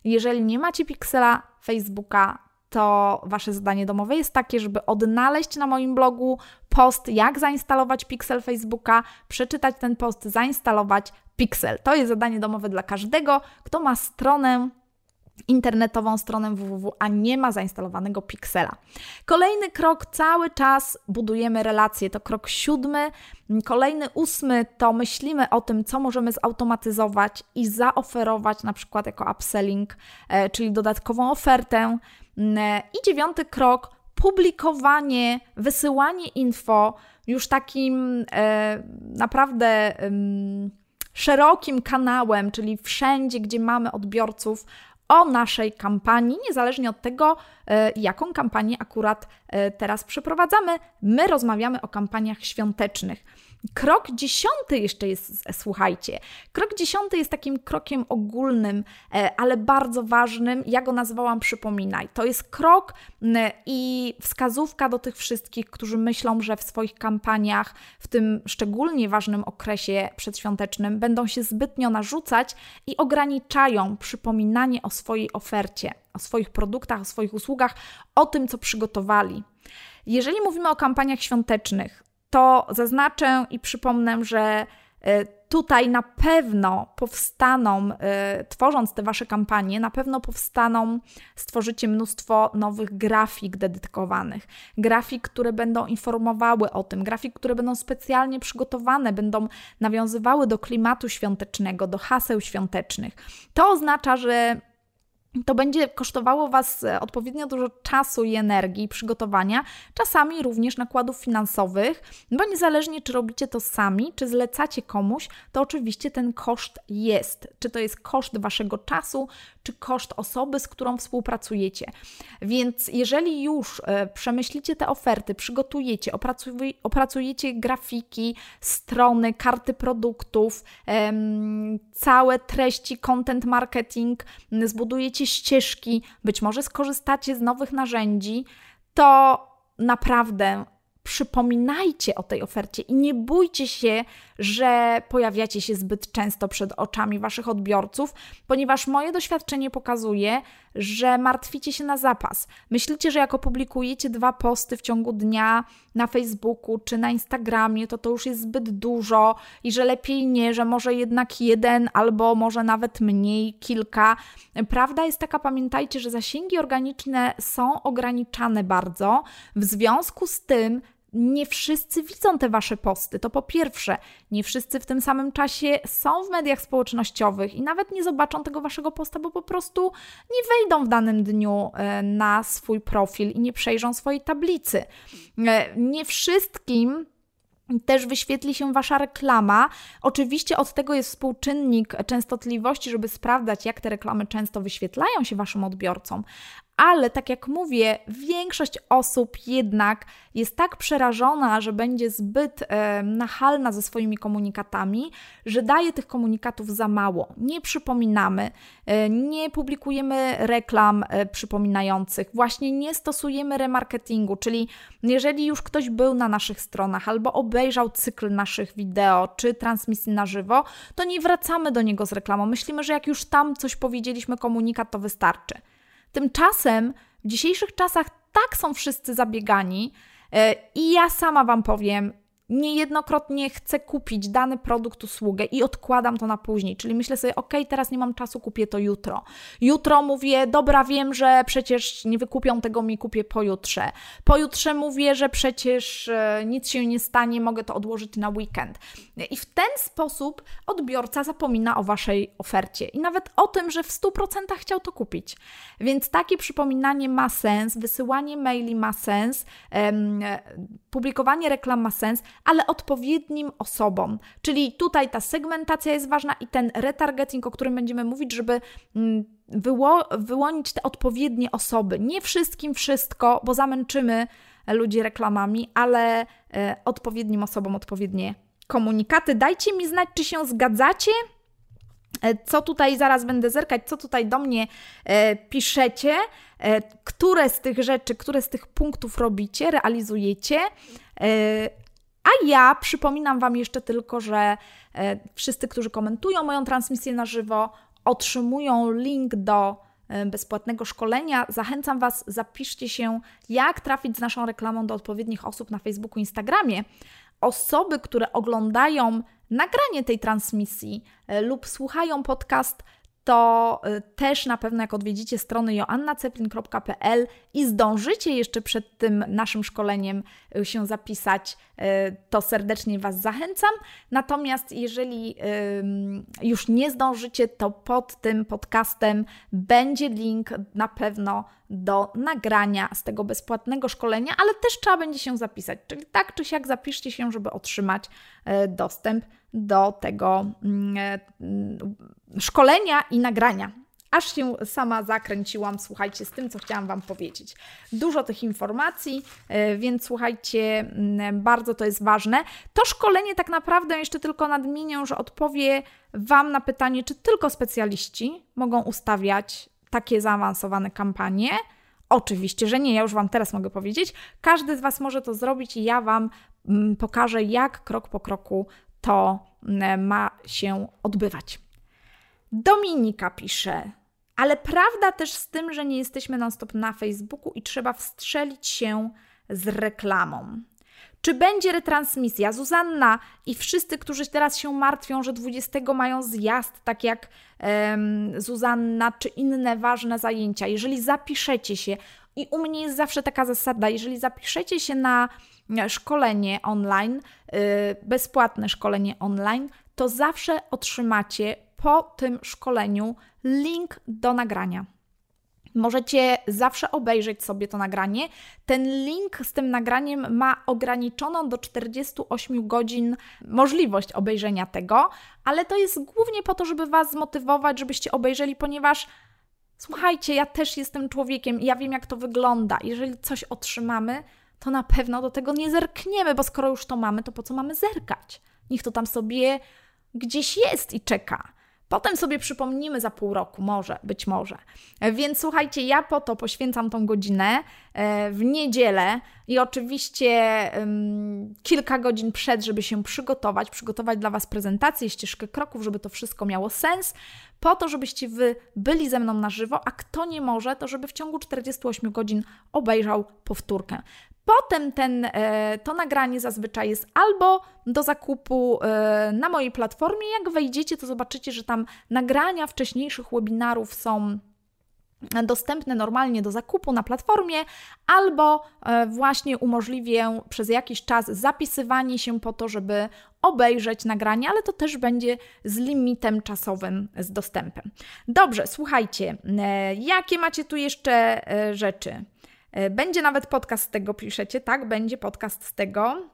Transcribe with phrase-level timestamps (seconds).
[0.03, 2.44] Jeżeli nie macie piksela Facebooka,
[2.75, 8.41] to Wasze zadanie domowe jest takie, żeby odnaleźć na moim blogu post, jak zainstalować Pixel
[8.41, 11.79] Facebooka, przeczytać ten post, zainstalować Pixel.
[11.83, 14.69] To jest zadanie domowe dla każdego, kto ma stronę
[15.47, 18.75] internetową stronę www, a nie ma zainstalowanego Pixela.
[19.25, 23.11] Kolejny krok, cały czas budujemy relacje, to krok siódmy.
[23.65, 29.97] Kolejny ósmy to myślimy o tym, co możemy zautomatyzować i zaoferować na przykład jako upselling,
[30.29, 31.97] e, czyli dodatkową ofertę.
[32.37, 36.93] Mm, I dziewiąty krok, publikowanie, wysyłanie info
[37.27, 39.93] już takim e, naprawdę
[41.13, 44.65] szerokim kanałem, czyli wszędzie, gdzie mamy odbiorców,
[45.07, 50.71] o naszej kampanii, niezależnie od tego, e, jaką kampanię akurat e, teraz przeprowadzamy.
[51.01, 53.23] My rozmawiamy o kampaniach świątecznych.
[53.73, 56.19] Krok dziesiąty jeszcze jest, słuchajcie,
[56.51, 60.63] krok dziesiąty jest takim krokiem ogólnym, e, ale bardzo ważnym.
[60.65, 62.09] Ja go nazwałam przypominaj.
[62.13, 62.93] To jest krok
[63.65, 69.43] i wskazówka do tych wszystkich, którzy myślą, że w swoich kampaniach, w tym szczególnie ważnym
[69.43, 72.55] okresie przedświątecznym, będą się zbytnio narzucać
[72.87, 77.75] i ograniczają przypominanie o swojej ofercie, o swoich produktach, o swoich usługach,
[78.15, 79.43] o tym, co przygotowali.
[80.05, 84.65] Jeżeli mówimy o kampaniach świątecznych, to zaznaczę i przypomnę, że
[85.01, 90.99] e, tutaj na pewno powstaną, e, tworząc te wasze kampanie, na pewno powstaną,
[91.35, 94.47] stworzycie mnóstwo nowych grafik dedykowanych.
[94.77, 99.47] Grafik, które będą informowały o tym, grafik, które będą specjalnie przygotowane, będą
[99.79, 103.13] nawiązywały do klimatu świątecznego, do haseł świątecznych.
[103.53, 104.61] To oznacza, że
[105.45, 112.01] to będzie kosztowało Was e, odpowiednio dużo czasu i energii przygotowania, czasami również nakładów finansowych,
[112.31, 117.47] bo niezależnie czy robicie to sami, czy zlecacie komuś, to oczywiście ten koszt jest.
[117.59, 119.27] Czy to jest koszt Waszego czasu,
[119.65, 121.91] czy koszt osoby, z którą współpracujecie.
[122.41, 126.11] Więc jeżeli już e, przemyślicie te oferty, przygotujecie,
[126.83, 130.63] opracujecie grafiki, strony, karty produktów,
[131.91, 134.25] całe treści, content marketing,
[134.65, 138.45] zbudujecie ścieżki, być może skorzystacie z nowych narzędzi,
[138.93, 139.39] to
[139.77, 140.65] naprawdę
[141.05, 144.03] przypominajcie o tej ofercie i nie bójcie się,
[144.39, 148.13] że pojawiacie się zbyt często przed oczami waszych odbiorców,
[148.47, 150.41] ponieważ moje doświadczenie pokazuje,
[150.75, 152.47] że martwicie się na zapas.
[152.69, 155.63] Myślicie, że jak opublikujecie dwa posty w ciągu dnia
[155.95, 160.53] na Facebooku czy na Instagramie, to to już jest zbyt dużo i że lepiej nie,
[160.53, 164.17] że może jednak jeden albo może nawet mniej, kilka.
[164.69, 169.23] Prawda jest taka, pamiętajcie, że zasięgi organiczne są ograniczane bardzo.
[169.55, 170.81] W związku z tym
[171.15, 173.19] nie wszyscy widzą te wasze posty.
[173.19, 173.97] To po pierwsze,
[174.31, 178.61] nie wszyscy w tym samym czasie są w mediach społecznościowych i nawet nie zobaczą tego
[178.61, 179.91] waszego posta, bo po prostu
[180.31, 184.83] nie wejdą w danym dniu e, na swój profil i nie przejrzą swojej tablicy.
[185.37, 187.05] E, nie wszystkim
[187.85, 189.69] też wyświetli się Wasza reklama.
[190.01, 195.63] Oczywiście od tego jest współczynnik częstotliwości, żeby sprawdzać, jak te reklamy często wyświetlają się Waszym
[195.63, 196.23] odbiorcom,
[196.77, 203.71] ale tak jak mówię, większość osób jednak jest tak przerażona, że będzie zbyt e, nachalna
[203.71, 205.11] ze swoimi komunikatami,
[205.45, 207.27] że daje tych komunikatów za mało.
[207.37, 208.51] Nie przypominamy,
[208.85, 214.67] e, nie publikujemy reklam e, przypominających, właśnie nie stosujemy remarketingu, czyli
[215.03, 220.25] jeżeli już ktoś był na naszych stronach albo obejrzał cykl naszych wideo czy transmisji na
[220.25, 220.63] żywo,
[220.95, 222.45] to nie wracamy do niego z reklamą.
[222.45, 225.55] Myślimy, że jak już tam coś powiedzieliśmy, komunikat, to wystarczy.
[226.15, 229.93] Tymczasem w dzisiejszych czasach tak są wszyscy zabiegani
[230.33, 232.13] e, i ja sama Wam powiem,
[232.49, 236.77] niejednokrotnie chcę kupić dany produkt, usługę i odkładam to na później.
[236.77, 239.23] Czyli myślę sobie, ok, teraz nie mam czasu, kupię to jutro.
[239.61, 243.91] Jutro mówię, dobra, wiem, że przecież nie wykupią tego, mi kupię pojutrze.
[244.23, 248.79] Pojutrze mówię, że przecież e, nic się nie stanie, mogę to odłożyć na weekend.
[249.29, 253.89] I w ten sposób odbiorca zapomina o Waszej ofercie i nawet o tym, że w
[253.89, 254.11] 100%
[254.57, 255.37] chciał to kupić.
[255.79, 259.45] Więc takie przypominanie ma sens, wysyłanie maili ma sens,
[260.95, 264.19] publikowanie reklam ma sens, ale odpowiednim osobom.
[264.41, 268.61] Czyli tutaj ta segmentacja jest ważna i ten retargeting, o którym będziemy mówić, żeby
[268.95, 271.99] mm, wyło wyłonić te odpowiednie osoby.
[271.99, 274.27] Nie wszystkim wszystko, bo zamęczymy
[274.67, 278.35] ludzi reklamami, ale e, odpowiednim osobom odpowiednie
[278.67, 279.35] komunikaty.
[279.35, 281.11] Dajcie mi znać, czy się zgadzacie.
[282.21, 284.67] E, co tutaj zaraz będę zerkać, co tutaj do mnie
[285.05, 286.15] e, piszecie,
[287.03, 290.59] które z tych rzeczy, które z tych punktów robicie, realizujecie.
[291.21, 291.69] E,
[292.23, 294.57] a ja przypominam Wam jeszcze tylko, że
[294.95, 297.69] e, wszyscy, którzy komentują moją transmisję na żywo,
[298.05, 301.45] otrzymują link do e, bezpłatnego szkolenia.
[301.49, 306.83] Zachęcam Was, zapiszcie się, jak trafić z naszą reklamą do odpowiednich osób na Facebooku, Instagramie.
[307.41, 312.83] Osoby, które oglądają nagranie tej transmisji e, lub słuchają podcast,
[313.25, 319.63] to y, też na pewno jak odwiedzicie stronę joannaceplin.pl i zdążycie jeszcze przed tym naszym
[319.63, 320.23] szkoleniem
[320.57, 321.83] y, się zapisać, y,
[322.29, 323.69] to serdecznie Was zachęcam.
[324.11, 325.35] Natomiast jeżeli
[326.41, 333.23] już nie zdążycie, to pod tym podcastem będzie link na pewno do nagrania z tego
[333.23, 335.79] bezpłatnego szkolenia, ale też trzeba będzie się zapisać.
[335.87, 338.09] Czyli tak czy siak zapiszcie się, żeby otrzymać
[338.67, 339.25] dostęp
[339.55, 341.95] do tego mm, e, mm,
[342.39, 343.71] szkolenia i nagrania.
[344.11, 347.55] Aż się sama zakręciłam, słuchajcie, z tym, co chciałam Wam powiedzieć.
[347.93, 352.43] Dużo tych informacji, e, więc słuchajcie, mm, bardzo to jest ważne.
[352.73, 355.83] To szkolenie tak naprawdę jeszcze tylko nadmienię, że odpowie
[356.13, 361.49] Wam na pytanie, czy tylko specjaliści mogą ustawiać takie zaawansowane kampanie.
[362.09, 364.13] Oczywiście, że nie, ja już Wam teraz mogę powiedzieć.
[364.41, 366.29] Każdy z Was może to zrobić i ja Wam
[366.99, 368.67] pokażę, jak krok po kroku
[369.05, 371.59] to mm, ma się odbywać.
[372.51, 373.91] Dominika pisze,
[374.35, 379.09] ale prawda też z tym, że nie jesteśmy non-stop na Facebooku i trzeba wstrzelić się
[379.49, 380.61] z reklamą.
[381.21, 382.51] Czy będzie retransmisja?
[382.51, 387.27] Zuzanna i wszyscy, którzy teraz się martwią, że 20 mają zjazd, tak jak
[387.59, 391.97] um, Zuzanna, czy inne ważne zajęcia, jeżeli zapiszecie się,
[392.35, 395.29] i u mnie jest zawsze taka zasada, jeżeli zapiszecie się na
[395.87, 397.19] szkolenie online,
[397.55, 397.59] y,
[398.03, 404.85] bezpłatne szkolenie online, to zawsze otrzymacie po tym szkoleniu link do nagrania.
[405.75, 408.27] Możecie zawsze obejrzeć sobie to nagranie.
[408.65, 415.09] Ten link z tym nagraniem ma ograniczoną do 48 godzin możliwość obejrzenia tego,
[415.43, 419.07] ale to jest głównie po to, żeby Was zmotywować, żebyście obejrzeli, ponieważ
[419.77, 422.77] słuchajcie, ja też jestem człowiekiem ja wiem, jak to wygląda.
[422.83, 424.23] Jeżeli coś otrzymamy,
[424.59, 427.53] to na pewno do tego nie zerkniemy, bo skoro już to mamy, to po co
[427.53, 428.41] mamy zerkać?
[428.69, 429.59] Niech to tam sobie
[430.13, 431.55] gdzieś jest i czeka.
[431.89, 434.57] Potem sobie przypomnimy za pół roku, może, być może.
[435.13, 440.31] Więc słuchajcie, ja po to poświęcam tą godzinę e, w niedzielę i oczywiście
[441.63, 446.45] kilka godzin przed, żeby się przygotować, przygotować dla Was prezentację, ścieżkę kroków, żeby to wszystko
[446.45, 447.13] miało sens,
[447.65, 451.07] po to, żebyście Wy byli ze mną na żywo, a kto nie może, to żeby
[451.07, 452.43] w ciągu 48 godzin
[452.73, 454.01] obejrzał powtórkę.
[454.45, 460.27] Potem ten, e, to nagranie zazwyczaj jest albo do zakupu e, na mojej platformie.
[460.39, 464.39] Jak wejdziecie, to zobaczycie, że tam nagrania wcześniejszych webinarów są
[465.43, 467.57] dostępne normalnie do zakupu na platformie,
[468.07, 473.09] albo e, właśnie umożliwię przez jakiś czas zapisywanie się po to, żeby
[473.41, 477.91] obejrzeć nagranie, ale to też będzie z limitem czasowym z dostępem.
[478.27, 479.37] Dobrze, słuchajcie,
[479.97, 481.41] jakie macie tu jeszcze
[481.75, 482.25] rzeczy?
[482.75, 484.87] E, będzie nawet podcast z tego, piszecie, tak?
[484.87, 486.29] Będzie podcast z tego.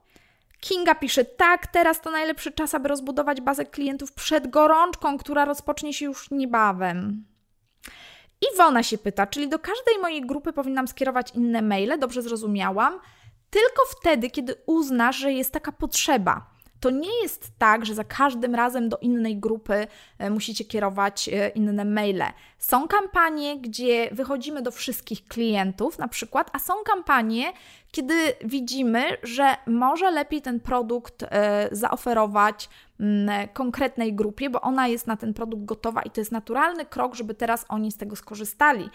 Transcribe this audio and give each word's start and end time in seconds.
Kinga 0.59 0.95
pisze, 0.95 1.25
tak, 1.25 1.67
teraz 1.67 2.01
to 2.01 2.11
najlepszy 2.11 2.51
czas, 2.51 2.73
aby 2.73 2.89
rozbudować 2.89 3.41
bazę 3.41 3.65
klientów 3.65 4.13
przed 4.13 4.47
gorączką, 4.47 5.17
która 5.17 5.45
rozpocznie 5.45 5.93
się 5.93 6.05
już 6.05 6.31
niebawem. 6.31 7.25
Iwona 8.53 8.83
się 8.83 8.97
pyta, 8.97 9.27
czyli 9.27 9.49
do 9.49 9.59
każdej 9.59 9.99
mojej 10.01 10.21
grupy 10.21 10.53
powinnam 10.53 10.87
skierować 10.87 11.31
inne 11.35 11.61
maile, 11.61 11.99
dobrze 11.99 12.21
zrozumiałam, 12.21 12.99
tylko 13.49 13.81
wtedy, 13.99 14.29
kiedy 14.29 14.55
uznasz, 14.65 15.17
że 15.17 15.33
jest 15.33 15.51
taka 15.51 15.71
potrzeba. 15.71 16.51
To 16.79 16.89
nie 16.89 17.21
jest 17.21 17.51
tak, 17.57 17.85
że 17.85 17.95
za 17.95 18.03
każdym 18.03 18.55
razem 18.55 18.89
do 18.89 18.97
innej 18.97 19.37
grupy 19.37 19.87
e, 20.17 20.29
musicie 20.29 20.65
kierować 20.65 21.29
e, 21.29 21.49
inne 21.49 21.85
maile. 21.85 22.23
Są 22.57 22.87
kampanie, 22.87 23.59
gdzie 23.59 24.09
wychodzimy 24.11 24.61
do 24.61 24.71
wszystkich 24.71 25.27
klientów, 25.27 25.97
na 25.97 26.07
przykład, 26.07 26.49
a 26.53 26.59
są 26.59 26.73
kampanie, 26.85 27.53
kiedy 27.91 28.13
widzimy, 28.45 29.03
że 29.23 29.55
może 29.67 30.11
lepiej 30.11 30.41
ten 30.41 30.59
produkt 30.59 31.23
e, 31.23 31.69
zaoferować 31.71 32.69
konkretnej 33.53 34.13
grupie, 34.13 34.49
bo 34.49 34.61
ona 34.61 34.87
jest 34.87 35.07
na 35.07 35.17
ten 35.17 35.33
produkt 35.33 35.65
gotowa 35.65 36.01
i 36.01 36.09
to 36.09 36.21
jest 36.21 36.31
naturalny 36.31 36.85
krok, 36.85 37.15
żeby 37.15 37.33
teraz 37.33 37.65
oni 37.69 37.91
z 37.91 37.97
tego 37.97 38.15
skorzystali. 38.15 38.89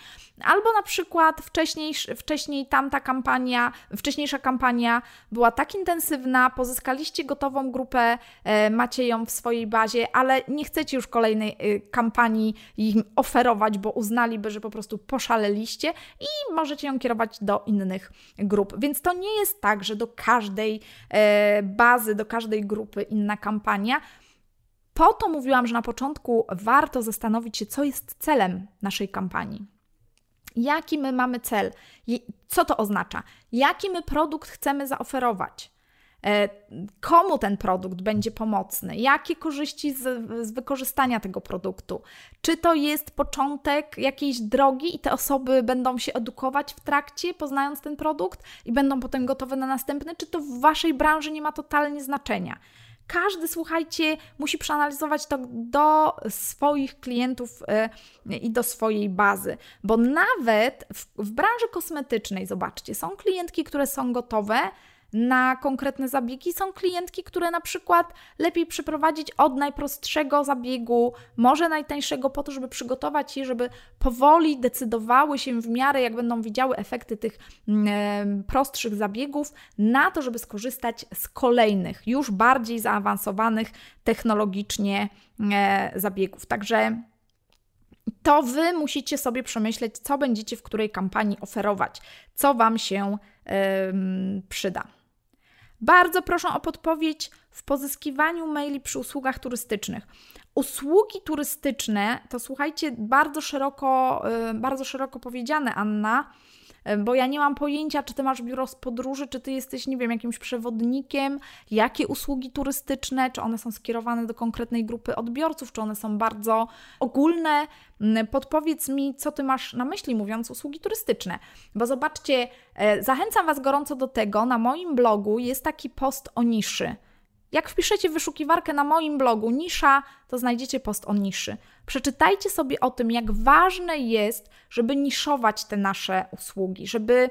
Albo 0.45 0.73
na 0.73 0.83
przykład 0.83 1.41
wcześniej, 1.41 1.95
wcześniej 1.95 2.67
tamta 2.67 3.01
kampania, 3.01 3.73
wcześniejsza 3.97 4.39
kampania 4.39 5.03
była 5.33 5.51
tak 5.51 5.75
intensywna, 5.75 6.51
pozyskaliście 6.51 7.25
gotową 7.25 7.73
grupę, 7.73 8.19
e, 8.45 8.71
macie 8.71 9.07
ją 9.07 9.27
w 9.27 9.31
swojej 9.31 9.67
bazie, 9.67 10.17
ale 10.17 10.41
nie 10.49 10.65
chcecie 10.65 10.97
już 10.97 11.07
kolejnej 11.07 11.57
y, 11.63 11.81
kampanii 11.91 12.55
im 12.77 13.05
oferować, 13.17 13.79
bo 13.79 13.91
uznaliby, 13.91 14.51
że 14.51 14.61
po 14.61 14.71
prostu 14.71 14.99
poszaleliście 14.99 15.93
i 16.21 16.55
możecie 16.55 16.87
ją 16.87 16.99
kierować 16.99 17.39
do 17.41 17.63
innych 17.67 18.13
grup. 18.39 18.75
Więc 18.79 19.03
to 19.03 19.13
nie 19.13 19.39
jest 19.39 19.61
tak, 19.61 19.85
że 19.85 19.97
do 19.97 20.07
każdej 20.07 20.81
e, 21.11 21.63
bazy, 21.63 22.15
do 22.15 22.27
każdej 22.27 22.67
grupy 22.67 23.03
inna 23.03 23.37
kampania, 23.37 23.96
po 24.95 25.13
to 25.13 25.29
mówiłam, 25.29 25.67
że 25.67 25.75
na 25.75 25.83
początku 25.83 26.47
warto 26.53 27.03
zastanowić 27.03 27.57
się, 27.57 27.67
co 27.67 27.85
jest 27.85 28.17
celem 28.19 28.67
naszej 28.83 29.09
kampanii. 29.09 29.67
Jaki 30.57 30.99
my 30.99 31.13
mamy 31.13 31.41
cel? 31.41 31.73
Co 32.49 32.65
to 32.65 32.77
oznacza? 32.77 33.23
Jaki 33.53 33.91
my 33.91 34.03
produkt 34.03 34.49
chcemy 34.49 34.87
zaoferować? 34.87 35.77
E, 36.27 36.49
komu 37.01 37.39
ten 37.39 37.57
produkt 37.57 38.03
będzie 38.03 38.31
pomocny? 38.31 38.97
Jakie 38.97 39.37
korzyści 39.37 39.93
z, 39.93 40.03
z, 40.47 40.53
wykorzystania 40.53 41.21
tego 41.21 41.41
produktu? 41.41 42.03
Czy 42.41 42.57
to 42.57 42.75
jest 42.75 43.11
początek 43.11 43.99
jakiejś 43.99 44.41
drogi 44.41 44.97
i 44.97 44.99
te 44.99 45.13
osoby 45.13 45.63
będą 45.63 45.99
się 45.99 46.13
edukować 46.13 46.75
w 46.75 46.81
trakcie, 46.81 47.35
poznając 47.35 47.81
ten 47.81 47.97
produkt 47.97 48.43
i 48.65 48.73
będą 48.73 49.01
potem 49.01 49.27
gotowe 49.27 49.57
na 49.57 49.67
następny? 49.67 50.17
Czy 50.17 50.27
to 50.27 50.41
w 50.41 50.61
Waszej 50.61 50.95
branży 50.95 51.31
nie 51.31 51.43
ma 51.43 51.53
totalnie 51.53 52.05
znaczenia? 52.05 52.59
Każdy, 53.07 53.49
słuchajcie, 53.49 54.17
musi 54.39 54.59
przeanalizować 54.59 55.27
to 55.27 55.39
do 55.49 56.17
swoich 56.29 57.01
klientów 57.01 57.63
e, 57.69 57.89
i 58.27 58.51
do 58.51 58.63
swojej 58.63 59.09
bazy, 59.09 59.57
bo 59.85 59.97
nawet 59.97 60.85
w, 60.95 61.07
w 61.19 61.31
branży 61.31 61.69
kosmetycznej, 61.73 62.47
zobaczcie, 62.47 62.95
są 62.95 63.11
klientki, 63.11 63.65
które 63.65 63.87
są 63.87 64.13
gotowe 64.13 64.59
na 65.13 65.57
konkretne 65.57 66.09
zabiegi. 66.09 66.53
Są 66.53 66.73
klientki, 66.73 67.23
które 67.23 67.51
na 67.51 67.61
przykład 67.61 68.13
lepiej 68.39 68.67
przeprowadzić 68.67 69.31
od 69.31 69.57
najprostszego 69.57 70.45
zabiegu, 70.45 71.13
może 71.37 71.69
najtańszego, 71.69 72.31
po 72.31 72.43
to, 72.43 72.53
żeby 72.53 72.69
przygotować 72.69 73.37
je, 73.37 73.45
żeby 73.45 73.71
powoli 73.99 74.59
decydowały 74.59 75.39
się 75.39 75.61
w 75.61 75.69
miarę, 75.69 76.03
jak 76.03 76.17
będą 76.17 76.43
widziały 76.43 76.77
efekty 76.77 77.17
tych 77.17 77.39
mm, 77.69 78.45
prostszych 78.45 78.95
zabiegów, 78.95 79.53
na 79.79 80.11
to, 80.11 80.23
żeby 80.23 80.39
skorzystać 80.39 81.07
z 81.15 81.29
kolejnych, 81.29 82.03
już 82.07 82.31
bardziej 82.31 82.79
zaawansowanych 82.79 83.71
technologicznie 84.05 85.09
e, 85.53 85.93
zabiegów. 85.97 86.47
Także 86.47 87.03
to 88.23 88.43
Wy 88.43 88.73
musicie 88.73 89.19
sobie 89.19 89.43
przemyśleć, 89.43 89.99
co 89.99 90.19
będziecie 90.19 90.57
w 90.57 90.63
której 90.63 90.91
kampanii 90.91 91.37
oferować, 91.41 92.01
co 92.35 92.55
Wam 92.55 92.79
się 92.79 93.19
przyda. 94.49 94.96
Bardzo 95.81 96.23
proszę 96.23 96.49
o 96.49 96.61
podpowiedź 96.61 97.31
w 97.51 97.63
pozyskiwaniu 97.63 98.47
maili 98.47 98.81
przy 98.81 98.99
usługach 98.99 99.39
turystycznych. 99.39 100.07
Usługi 100.55 101.21
turystyczne 101.25 102.19
to 102.29 102.39
słuchajcie, 102.39 102.95
bardzo 102.99 103.41
szeroko, 103.41 104.23
yy, 104.47 104.55
bardzo 104.55 104.85
szeroko 104.85 105.21
powiedziane, 105.21 105.75
Anna 105.75 106.33
bo 106.99 107.15
ja 107.15 107.27
nie 107.27 107.39
mam 107.39 107.55
pojęcia, 107.55 108.03
czy 108.03 108.15
ty 108.15 108.23
masz 108.23 108.43
biuro 108.43 108.67
z 108.67 108.75
podróży, 108.75 109.27
czy 109.29 109.41
ty 109.41 109.53
jesteś, 109.53 109.87
nie 109.87 109.97
wiem, 109.97 110.11
jakimś 110.11 110.39
przewodnikiem, 110.39 111.39
jakie 111.71 112.07
usługi 112.07 112.51
turystyczne, 112.51 113.31
czy 113.31 113.43
one 113.43 113.59
są 113.59 113.71
skierowane 113.71 114.27
do 114.27 114.35
konkretnej 114.35 114.85
grupy 114.85 115.17
odbiorców, 115.17 115.73
czy 115.73 115.81
one 115.81 115.97
są 115.97 116.19
bardzo 116.19 116.69
ogólne. 117.01 117.67
Mm, 118.01 118.27
podpowiedz 118.27 118.89
mi, 118.89 119.15
co 119.15 119.33
ty 119.33 119.43
masz 119.43 119.73
na 119.73 119.85
myśli, 119.85 120.15
mówiąc 120.15 120.51
usługi 120.51 120.81
turystyczne. 120.81 121.39
Bo 121.75 121.87
zobaczcie, 121.87 122.49
e, 122.75 123.03
zachęcam 123.03 123.47
Was 123.47 123.61
gorąco 123.61 123.97
do 123.97 124.09
tego. 124.09 124.47
Na 124.47 124.59
moim 124.59 124.95
blogu 124.95 125.39
jest 125.39 125.65
taki 125.65 125.91
post 125.91 126.29
o 126.35 126.43
niszy. 126.43 126.97
Jak 127.53 127.69
wpiszecie 127.69 128.11
wyszukiwarkę 128.11 128.73
na 128.73 128.85
moim 128.85 129.19
blogu 129.19 129.51
nisza, 129.51 130.03
to 130.29 130.39
znajdziecie 130.39 130.81
post 130.81 131.05
o 131.07 131.15
niszy. 131.15 131.57
Przeczytajcie 131.87 132.51
sobie 132.51 132.81
o 132.81 132.91
tym, 132.91 133.11
jak 133.11 133.31
ważne 133.31 133.99
jest, 133.99 134.51
żeby 134.71 134.97
niszować 134.97 135.65
te 135.65 135.77
nasze 135.77 136.25
usługi, 136.33 136.87
żeby 136.87 137.31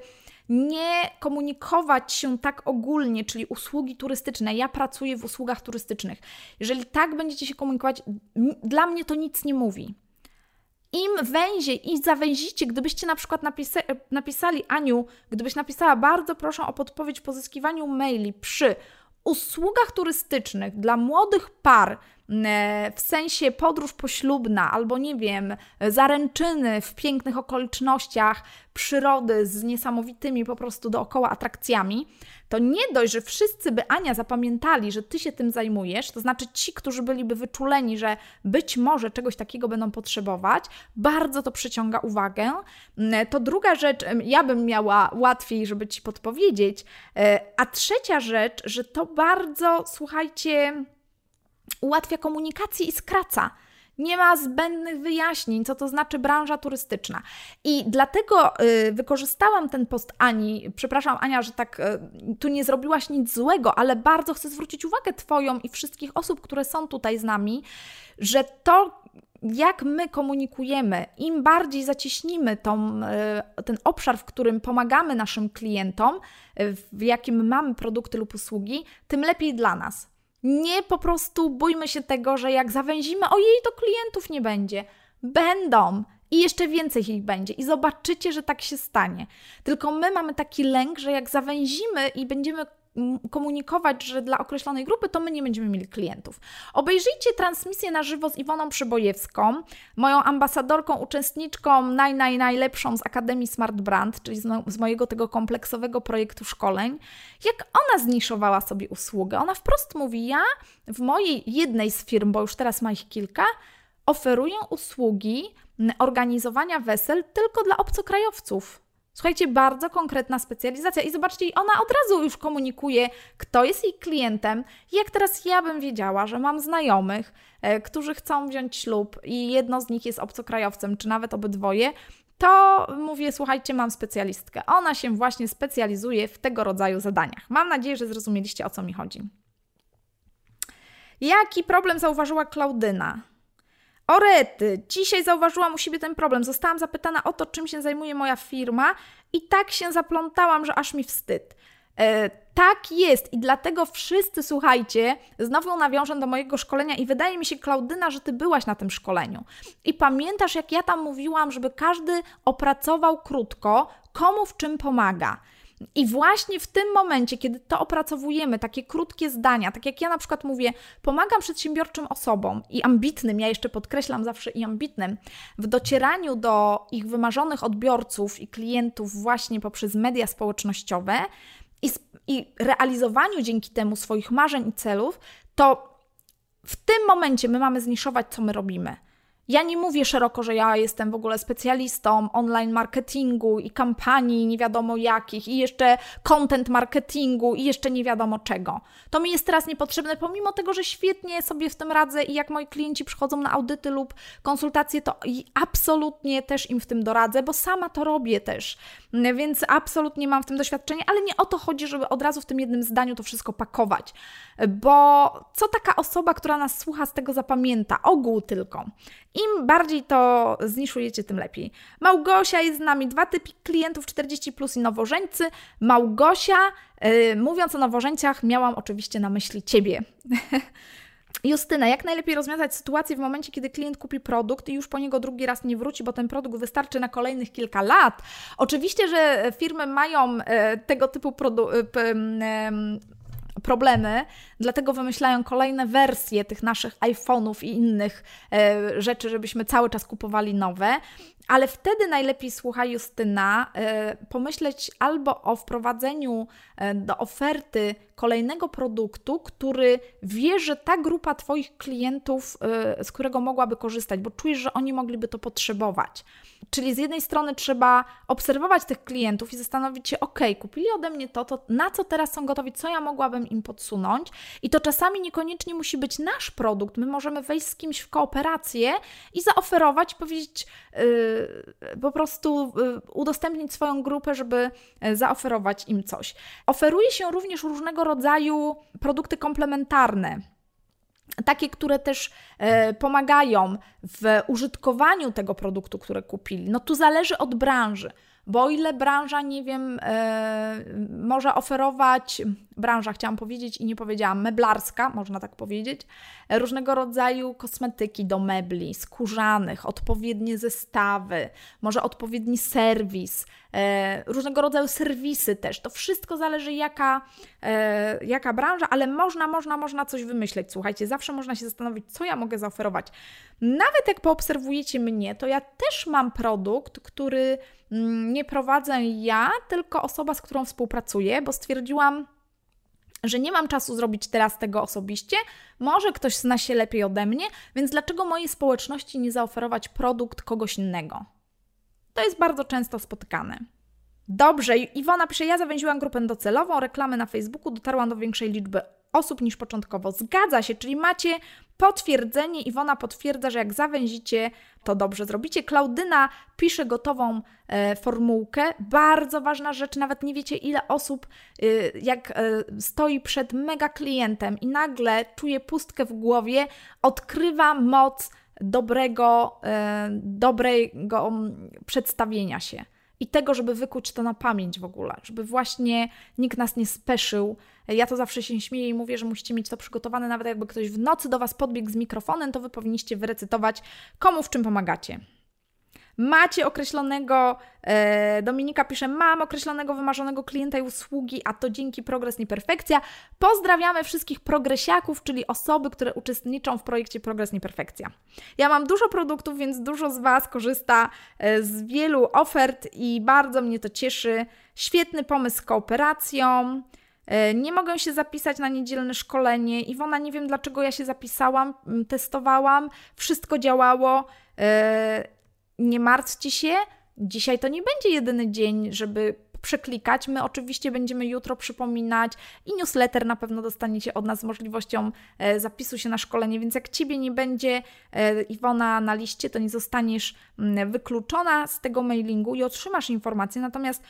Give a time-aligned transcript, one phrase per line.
[0.50, 4.56] nie komunikować się tak ogólnie, czyli usługi turystyczne.
[4.56, 6.20] Ja pracuję w usługach turystycznych.
[6.60, 8.04] Jeżeli tak będziecie się komunikować,
[8.64, 9.96] dla mnie to nic nie mówi.
[10.94, 13.80] Im węziej i zawęzicie, gdybyście na przykład napisa
[14.12, 18.76] napisali, Aniu, gdybyś napisała, bardzo proszę o podpowiedź pozyskiwaniu maili przy
[19.26, 21.98] usługach turystycznych dla młodych par,
[22.96, 25.56] w sensie podróż poślubna albo nie wiem,
[25.88, 32.08] zaręczyny w pięknych okolicznościach przyrody z niesamowitymi po prostu dookoła atrakcjami,
[32.50, 36.46] to nie dość, że wszyscy by Ania zapamiętali, że ty się tym zajmujesz, to znaczy
[36.54, 40.66] ci, którzy byliby wyczuleni, że być może czegoś takiego będą potrzebować,
[40.96, 42.52] bardzo to przyciąga uwagę.
[42.98, 46.86] Mm, to druga rzecz, ja bym miała łatwiej, żeby ci podpowiedzieć.
[47.18, 50.86] E, a trzecia rzecz, że to bardzo, słuchajcie,
[51.82, 53.52] ułatwia komunikację i skraca.
[53.98, 57.22] Nie ma zbędnych wyjaśnień, co to znaczy branża turystyczna.
[57.64, 60.72] I dlatego y, wykorzystałam ten post Ani.
[60.76, 61.84] Przepraszam, Ania, że tak y,
[62.40, 66.66] tu nie zrobiłaś nic złego, ale bardzo chcę zwrócić uwagę Twoją i wszystkich osób, które
[66.66, 67.64] są tutaj z nami,
[68.20, 69.04] że to,
[69.42, 73.02] jak my komunikujemy, im bardziej zacieśnimy tą,
[73.58, 76.20] y, ten obszar, w którym pomagamy naszym klientom,
[76.94, 80.15] w jakim mamy produkty lub usługi, tym lepiej dla nas.
[80.46, 84.86] Nie po prostu bójmy się tego, że jak zawęzimy, ojej, to klientów nie będzie.
[85.24, 86.04] Będą.
[86.32, 87.54] I jeszcze więcej ich będzie.
[87.54, 89.28] I zobaczycie, że tak się stanie.
[89.64, 92.66] Tylko my mamy taki lęk, że jak zawęzimy i będziemy
[93.30, 96.40] komunikować, że dla określonej grupy to my nie będziemy mieli klientów.
[96.74, 99.64] Obejrzyjcie transmisję na żywo z Iwoną Przybojewską,
[99.96, 105.28] moją ambasadorką, uczestniczką naj, naj, najlepszą z Akademii Smart Brand, czyli z, z mojego tego
[105.28, 107.00] kompleksowego projektu szkoleń,
[107.46, 109.40] jak ona zniszowała sobie usługę.
[109.40, 110.44] Ona wprost mówi, ja
[110.88, 113.46] w mojej jednej z firm, bo już teraz ma ich kilka,
[114.06, 115.44] oferuję usługi
[116.00, 118.85] organizowania wesel tylko dla obcokrajowców.
[119.16, 124.64] Słuchajcie, bardzo konkretna specjalizacja i zobaczcie, ona od razu już komunikuje, kto jest jej klientem.
[124.92, 129.82] Jak teraz ja bym wiedziała, że mam znajomych, e, którzy chcą wziąć ślub i jedno
[129.82, 131.94] z nich jest obcokrajowcem, czy nawet obydwoje,
[132.38, 134.66] to mówię, słuchajcie, mam specjalistkę.
[134.66, 137.50] Ona się właśnie specjalizuje w tego rodzaju zadaniach.
[137.50, 139.22] Mam nadzieję, że zrozumieliście o co mi chodzi.
[141.22, 143.22] Jaki problem zauważyła Klaudyna?
[144.08, 146.44] Orety, dzisiaj zauważyłam u siebie ten problem.
[146.44, 148.96] Zostałam zapytana o to, czym się zajmuje moja firma,
[149.34, 151.56] i tak się zaplątałam, że aż mi wstyd.
[151.98, 157.46] E, tak jest i dlatego wszyscy, słuchajcie, znowu nawiążę do mojego szkolenia i wydaje mi
[157.46, 159.44] się, Klaudyna, że Ty byłaś na tym szkoleniu.
[159.84, 165.42] I pamiętasz, jak ja tam mówiłam, żeby każdy opracował krótko, komu w czym pomaga.
[165.96, 170.18] I właśnie w tym momencie, kiedy to opracowujemy, takie krótkie zdania, tak jak ja na
[170.18, 175.18] przykład mówię, pomagam przedsiębiorczym osobom i ambitnym, ja jeszcze podkreślam zawsze i ambitnym,
[175.58, 181.14] w docieraniu do ich wymarzonych odbiorców i klientów właśnie poprzez media społecznościowe
[181.82, 181.90] i,
[182.28, 185.20] i realizowaniu dzięki temu swoich marzeń i celów,
[185.56, 185.96] to
[186.66, 188.96] w tym momencie my mamy zniszować, co my robimy.
[189.48, 194.58] Ja nie mówię szeroko, że ja jestem w ogóle specjalistą online marketingu i kampanii nie
[194.58, 198.82] wiadomo jakich, i jeszcze content marketingu, i jeszcze nie wiadomo czego.
[199.10, 202.50] To mi jest teraz niepotrzebne, pomimo tego, że świetnie sobie w tym radzę i jak
[202.50, 205.16] moi klienci przychodzą na audyty lub konsultacje, to
[205.54, 208.78] absolutnie też im w tym doradzę, bo sama to robię też.
[209.14, 212.46] Więc absolutnie mam w tym doświadczenie, ale nie o to chodzi, żeby od razu w
[212.46, 214.14] tym jednym zdaniu to wszystko pakować.
[214.68, 218.02] Bo co taka osoba, która nas słucha, z tego zapamięta?
[218.04, 218.86] Ogół tylko.
[219.36, 221.72] Im bardziej to zniszujecie, tym lepiej.
[222.00, 225.44] Małgosia jest z nami, dwa typy klientów 40 plus i nowożeńcy.
[225.80, 226.58] Małgosia,
[227.02, 230.02] yy, mówiąc o nowożeńcach, miałam oczywiście na myśli Ciebie.
[231.44, 235.20] Justyna, jak najlepiej rozwiązać sytuację w momencie, kiedy klient kupi produkt i już po niego
[235.20, 238.22] drugi raz nie wróci, bo ten produkt wystarczy na kolejnych kilka lat?
[238.58, 241.32] Oczywiście, że firmy mają e, tego typu
[243.66, 244.26] problemy,
[244.60, 250.54] dlatego wymyślają kolejne wersje tych naszych iPhone'ów i innych e, rzeczy, żebyśmy cały czas kupowali
[250.54, 250.96] nowe.
[251.48, 259.40] Ale wtedy najlepiej, słuchaj Justyna, e, pomyśleć albo o wprowadzeniu e, do oferty kolejnego produktu,
[259.40, 264.74] który wie, że ta grupa Twoich klientów, e, z którego mogłaby korzystać, bo czujesz, że
[264.74, 266.26] oni mogliby to potrzebować.
[266.70, 271.30] Czyli z jednej strony trzeba obserwować tych klientów i zastanowić się, ok, kupili ode mnie
[271.30, 274.30] to, to na co teraz są gotowi, co ja mogłabym im podsunąć.
[274.62, 276.98] I to czasami niekoniecznie musi być nasz produkt.
[276.98, 278.94] My możemy wejść z kimś w kooperację
[279.34, 281.35] i zaoferować, powiedzieć, yy,
[282.02, 284.72] po prostu yy, udostępnić swoją grupę, żeby
[285.02, 286.36] yy, zaoferować im coś.
[286.66, 290.42] Oferuje się również różnego rodzaju produkty komplementarne
[291.46, 296.70] takie, które też e, pomagają w użytkowaniu tego produktu, które kupili.
[296.70, 298.12] No tu zależy od branży.
[298.48, 300.76] Bo o ile branża, nie wiem, e,
[301.10, 302.42] może oferować,
[302.78, 306.02] branża chciałam powiedzieć i nie powiedziałam, meblarska, można tak powiedzieć,
[306.50, 311.50] różnego rodzaju kosmetyki do mebli, skórzanych, odpowiednie zestawy,
[311.82, 315.80] może odpowiedni serwis, e, różnego rodzaju serwisy też.
[315.80, 317.22] To wszystko zależy jaka,
[317.64, 320.72] e, jaka branża, ale można, można, można coś wymyśleć.
[320.72, 323.08] Słuchajcie, zawsze można się zastanowić, co ja mogę zaoferować.
[323.62, 327.58] Nawet jak poobserwujecie mnie, to ja też mam produkt, który
[327.92, 332.28] mm, nie prowadzę ja, tylko osoba, z którą współpracuję, bo stwierdziłam,
[333.28, 335.38] że nie mam czasu zrobić teraz tego osobiście,
[335.80, 337.46] może ktoś zna się lepiej ode mnie,
[337.76, 341.26] więc dlaczego mojej społeczności nie zaoferować produkt kogoś innego?
[342.14, 343.60] To jest bardzo często spotykane.
[344.28, 348.82] Dobrze, Iwona pisze, ja zawęziłam grupę docelową, reklamy na Facebooku, dotarłam do większej liczby
[349.14, 350.12] osób niż początkowo.
[350.12, 351.40] Zgadza się, czyli macie
[351.78, 352.62] potwierdzenie.
[352.62, 354.52] Iwona potwierdza, że jak zawęzicie,
[354.84, 355.64] to dobrze zrobicie.
[355.64, 358.64] Klaudyna pisze gotową e, formułkę.
[358.80, 361.28] Bardzo ważna rzecz, nawet nie wiecie, ile osób,
[361.62, 361.66] e,
[362.00, 366.68] jak e, stoi przed mega klientem i nagle czuje pustkę w głowie,
[367.02, 371.32] odkrywa moc dobrego, e, dobrego
[371.86, 372.86] przedstawienia się
[373.26, 377.58] i tego, żeby wykuć to na pamięć w ogóle, żeby właśnie nikt nas nie speszył.
[377.88, 380.90] Ja to zawsze się śmieję i mówię, że musicie mieć to przygotowane, nawet jakby ktoś
[380.90, 383.82] w nocy do Was podbiegł z mikrofonem, to Wy powinniście wyrecytować,
[384.20, 385.20] komu w czym pomagacie.
[386.18, 392.40] Macie określonego, e, Dominika pisze, mam określonego wymarzonego klienta i usługi, a to dzięki Progres
[392.40, 393.02] Nieperfekcja.
[393.40, 398.12] Pozdrawiamy wszystkich progresiaków, czyli osoby, które uczestniczą w projekcie Progres Nieperfekcja.
[398.58, 401.10] Ja mam dużo produktów, więc dużo z Was korzysta
[401.40, 404.46] e, z wielu ofert i bardzo mnie to cieszy.
[404.76, 406.82] Świetny pomysł z kooperacją.
[407.26, 409.82] E, nie mogę się zapisać na niedzielne szkolenie.
[409.82, 411.74] Iwona, nie wiem dlaczego ja się zapisałam,
[412.08, 414.28] testowałam, wszystko działało.
[415.80, 416.76] Nie martwcie się,
[417.18, 420.28] dzisiaj to nie będzie jedyny dzień, żeby przeklikać.
[420.28, 422.32] My oczywiście będziemy jutro przypominać
[422.66, 426.76] i newsletter na pewno dostaniecie od nas z możliwością e, zapisu się na szkolenie, więc
[426.76, 432.04] jak Ciebie nie będzie e, Iwona na liście, to nie zostaniesz mm, wykluczona z tego
[432.04, 433.62] mailingu i otrzymasz informacje.
[433.62, 434.04] Natomiast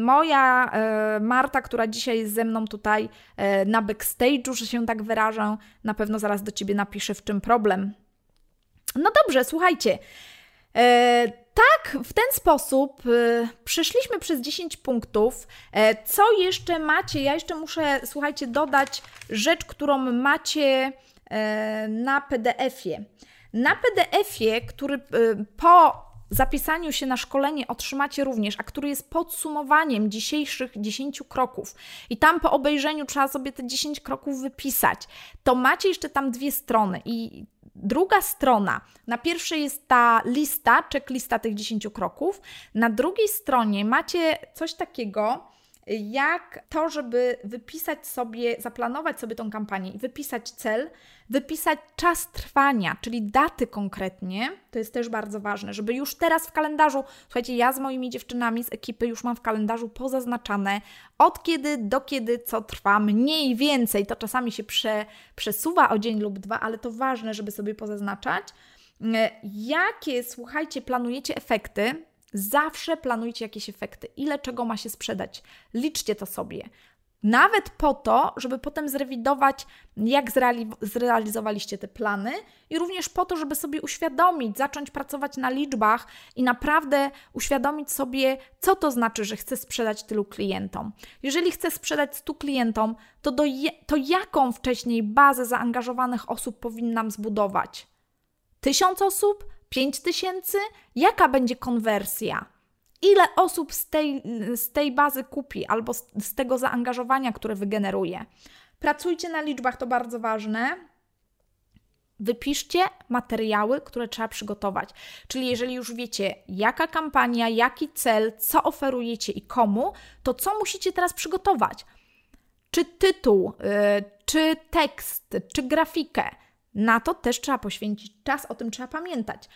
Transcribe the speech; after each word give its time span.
moja 0.00 0.70
e, 0.70 1.20
Marta, 1.20 1.62
która 1.62 1.86
dzisiaj 1.86 2.18
jest 2.18 2.34
ze 2.34 2.44
mną 2.44 2.64
tutaj 2.64 3.08
na 3.66 3.82
backstage'u, 3.82 4.52
że 4.52 4.66
się 4.66 4.86
tak 4.86 5.02
wyrażę, 5.02 5.56
na 5.84 5.94
pewno 5.94 6.18
zaraz 6.18 6.42
do 6.42 6.52
Ciebie 6.52 6.74
napisze, 6.74 7.14
w 7.14 7.24
czym 7.24 7.40
problem. 7.40 7.92
No 8.96 9.10
dobrze, 9.24 9.44
słuchajcie. 9.44 9.98
E, 10.76 11.32
tak, 11.54 12.02
w 12.04 12.12
ten 12.12 12.24
sposób 12.32 13.02
e, 13.06 13.48
przeszliśmy 13.64 14.18
przez 14.18 14.40
10 14.40 14.76
punktów. 14.76 15.46
E, 15.72 16.04
co 16.04 16.22
jeszcze 16.38 16.78
macie? 16.78 17.22
Ja 17.22 17.34
jeszcze 17.34 17.54
muszę, 17.54 18.00
słuchajcie, 18.04 18.46
dodać 18.46 19.02
rzecz, 19.30 19.64
którą 19.64 19.98
macie 19.98 20.92
na 21.88 22.20
PDF-ie. 22.20 23.04
Na 23.52 23.76
PDF-ie, 23.76 24.60
który 24.60 25.00
po 25.56 26.08
zapisaniu 26.30 26.92
się 26.92 27.06
na 27.06 27.16
szkolenie 27.16 27.66
otrzymacie 27.66 28.24
również, 28.24 28.54
a 28.58 28.62
który 28.62 28.88
jest 28.88 29.10
podsumowaniem 29.10 30.10
dzisiejszych 30.10 30.72
10 30.76 31.22
kroków. 31.28 31.74
I 32.10 32.16
tam 32.16 32.40
po 32.40 32.52
obejrzeniu 32.52 33.06
trzeba 33.06 33.28
sobie 33.28 33.52
te 33.52 33.66
10 33.66 34.00
kroków 34.00 34.40
wypisać. 34.40 35.08
To 35.42 35.54
macie 35.54 35.88
jeszcze 35.88 36.08
tam 36.08 36.30
dwie 36.30 36.52
strony 36.52 37.02
i 37.04 37.46
Druga 37.82 38.20
strona, 38.22 38.80
na 39.06 39.18
pierwszej 39.18 39.62
jest 39.62 39.88
ta 39.88 40.22
lista, 40.24 40.82
checklista 40.92 41.38
tych 41.38 41.54
10 41.54 41.86
kroków. 41.94 42.40
Na 42.74 42.90
drugiej 42.90 43.28
stronie 43.28 43.84
macie 43.84 44.38
coś 44.54 44.74
takiego, 44.74 45.50
jak 45.88 46.64
to, 46.68 46.88
żeby 46.88 47.36
wypisać 47.44 48.06
sobie, 48.06 48.56
zaplanować 48.58 49.20
sobie 49.20 49.34
tą 49.34 49.50
kampanię 49.50 49.90
i 49.90 49.98
wypisać 49.98 50.50
cel, 50.50 50.90
wypisać 51.30 51.78
czas 51.96 52.32
trwania, 52.32 52.96
czyli 53.00 53.22
daty 53.22 53.66
konkretnie, 53.66 54.50
to 54.70 54.78
jest 54.78 54.94
też 54.94 55.08
bardzo 55.08 55.40
ważne, 55.40 55.74
żeby 55.74 55.94
już 55.94 56.14
teraz 56.14 56.46
w 56.46 56.52
kalendarzu, 56.52 57.04
słuchajcie, 57.22 57.56
ja 57.56 57.72
z 57.72 57.78
moimi 57.78 58.10
dziewczynami 58.10 58.64
z 58.64 58.72
ekipy 58.72 59.06
już 59.06 59.24
mam 59.24 59.36
w 59.36 59.40
kalendarzu 59.40 59.88
pozaznaczane, 59.88 60.80
od 61.18 61.42
kiedy 61.42 61.78
do 61.78 62.00
kiedy 62.00 62.38
co 62.38 62.62
trwa, 62.62 63.00
mniej 63.00 63.56
więcej, 63.56 64.06
to 64.06 64.16
czasami 64.16 64.52
się 64.52 64.64
prze, 64.64 65.06
przesuwa 65.36 65.88
o 65.88 65.98
dzień 65.98 66.20
lub 66.20 66.38
dwa, 66.38 66.60
ale 66.60 66.78
to 66.78 66.90
ważne, 66.90 67.34
żeby 67.34 67.50
sobie 67.50 67.74
pozaznaczać. 67.74 68.44
Jakie, 69.42 70.22
słuchajcie, 70.22 70.82
planujecie 70.82 71.36
efekty 71.36 72.07
Zawsze 72.32 72.96
planujcie 72.96 73.44
jakieś 73.44 73.68
efekty. 73.68 74.06
Ile 74.16 74.38
czego 74.38 74.64
ma 74.64 74.76
się 74.76 74.90
sprzedać? 74.90 75.42
Liczcie 75.74 76.14
to 76.14 76.26
sobie. 76.26 76.68
Nawet 77.22 77.70
po 77.70 77.94
to, 77.94 78.34
żeby 78.36 78.58
potem 78.58 78.88
zrewidować, 78.88 79.66
jak 79.96 80.30
zreali 80.30 80.70
zrealizowaliście 80.80 81.78
te 81.78 81.88
plany, 81.88 82.32
i 82.70 82.78
również 82.78 83.08
po 83.08 83.24
to, 83.24 83.36
żeby 83.36 83.54
sobie 83.54 83.82
uświadomić, 83.82 84.58
zacząć 84.58 84.90
pracować 84.90 85.36
na 85.36 85.50
liczbach 85.50 86.06
i 86.36 86.42
naprawdę 86.42 87.10
uświadomić 87.32 87.92
sobie, 87.92 88.36
co 88.60 88.76
to 88.76 88.90
znaczy, 88.90 89.24
że 89.24 89.36
chcę 89.36 89.56
sprzedać 89.56 90.04
tylu 90.04 90.24
klientom. 90.24 90.92
Jeżeli 91.22 91.52
chcę 91.52 91.70
sprzedać 91.70 92.16
100 92.16 92.34
klientom, 92.34 92.96
to, 93.22 93.30
do 93.30 93.44
to 93.86 93.96
jaką 93.96 94.52
wcześniej 94.52 95.02
bazę 95.02 95.46
zaangażowanych 95.46 96.30
osób 96.30 96.60
powinnam 96.60 97.10
zbudować? 97.10 97.86
Tysiąc 98.60 99.02
osób? 99.02 99.44
Pięć 99.68 100.00
tysięcy? 100.00 100.58
Jaka 100.94 101.28
będzie 101.28 101.56
konwersja? 101.56 102.58
ile 103.02 103.22
osób 103.36 103.72
z 103.74 103.88
tej, 103.88 104.22
z 104.54 104.72
tej 104.72 104.92
bazy 104.92 105.24
kupi 105.24 105.66
albo 105.66 105.94
z, 105.94 106.04
z 106.22 106.34
tego 106.34 106.58
zaangażowania, 106.58 107.32
które 107.32 107.54
wygeneruje. 107.54 108.24
Pracujcie 108.78 109.28
na 109.28 109.40
liczbach, 109.40 109.76
to 109.76 109.86
bardzo 109.86 110.20
ważne. 110.20 110.76
Wypiszcie 112.20 112.80
materiały, 113.08 113.80
które 113.80 114.08
trzeba 114.08 114.28
przygotować. 114.28 114.90
Czyli 115.28 115.46
jeżeli 115.46 115.74
już 115.74 115.94
wiecie, 115.94 116.34
jaka 116.48 116.86
kampania, 116.86 117.48
jaki 117.48 117.88
cel, 117.88 118.32
co 118.38 118.62
oferujecie 118.62 119.32
i 119.32 119.42
komu, 119.42 119.92
to 120.22 120.34
co 120.34 120.58
musicie 120.58 120.92
teraz 120.92 121.12
przygotować? 121.12 121.86
Czy 122.70 122.84
tytuł, 122.84 123.52
yy, 123.60 124.10
czy 124.24 124.56
tekst, 124.70 125.36
czy 125.54 125.62
grafikę. 125.62 126.30
Na 126.78 127.00
to 127.00 127.14
też 127.14 127.40
trzeba 127.40 127.58
poświęcić 127.58 128.12
czas, 128.24 128.46
o 128.46 128.54
tym 128.54 128.70
trzeba 128.70 128.88
pamiętać 128.88 129.48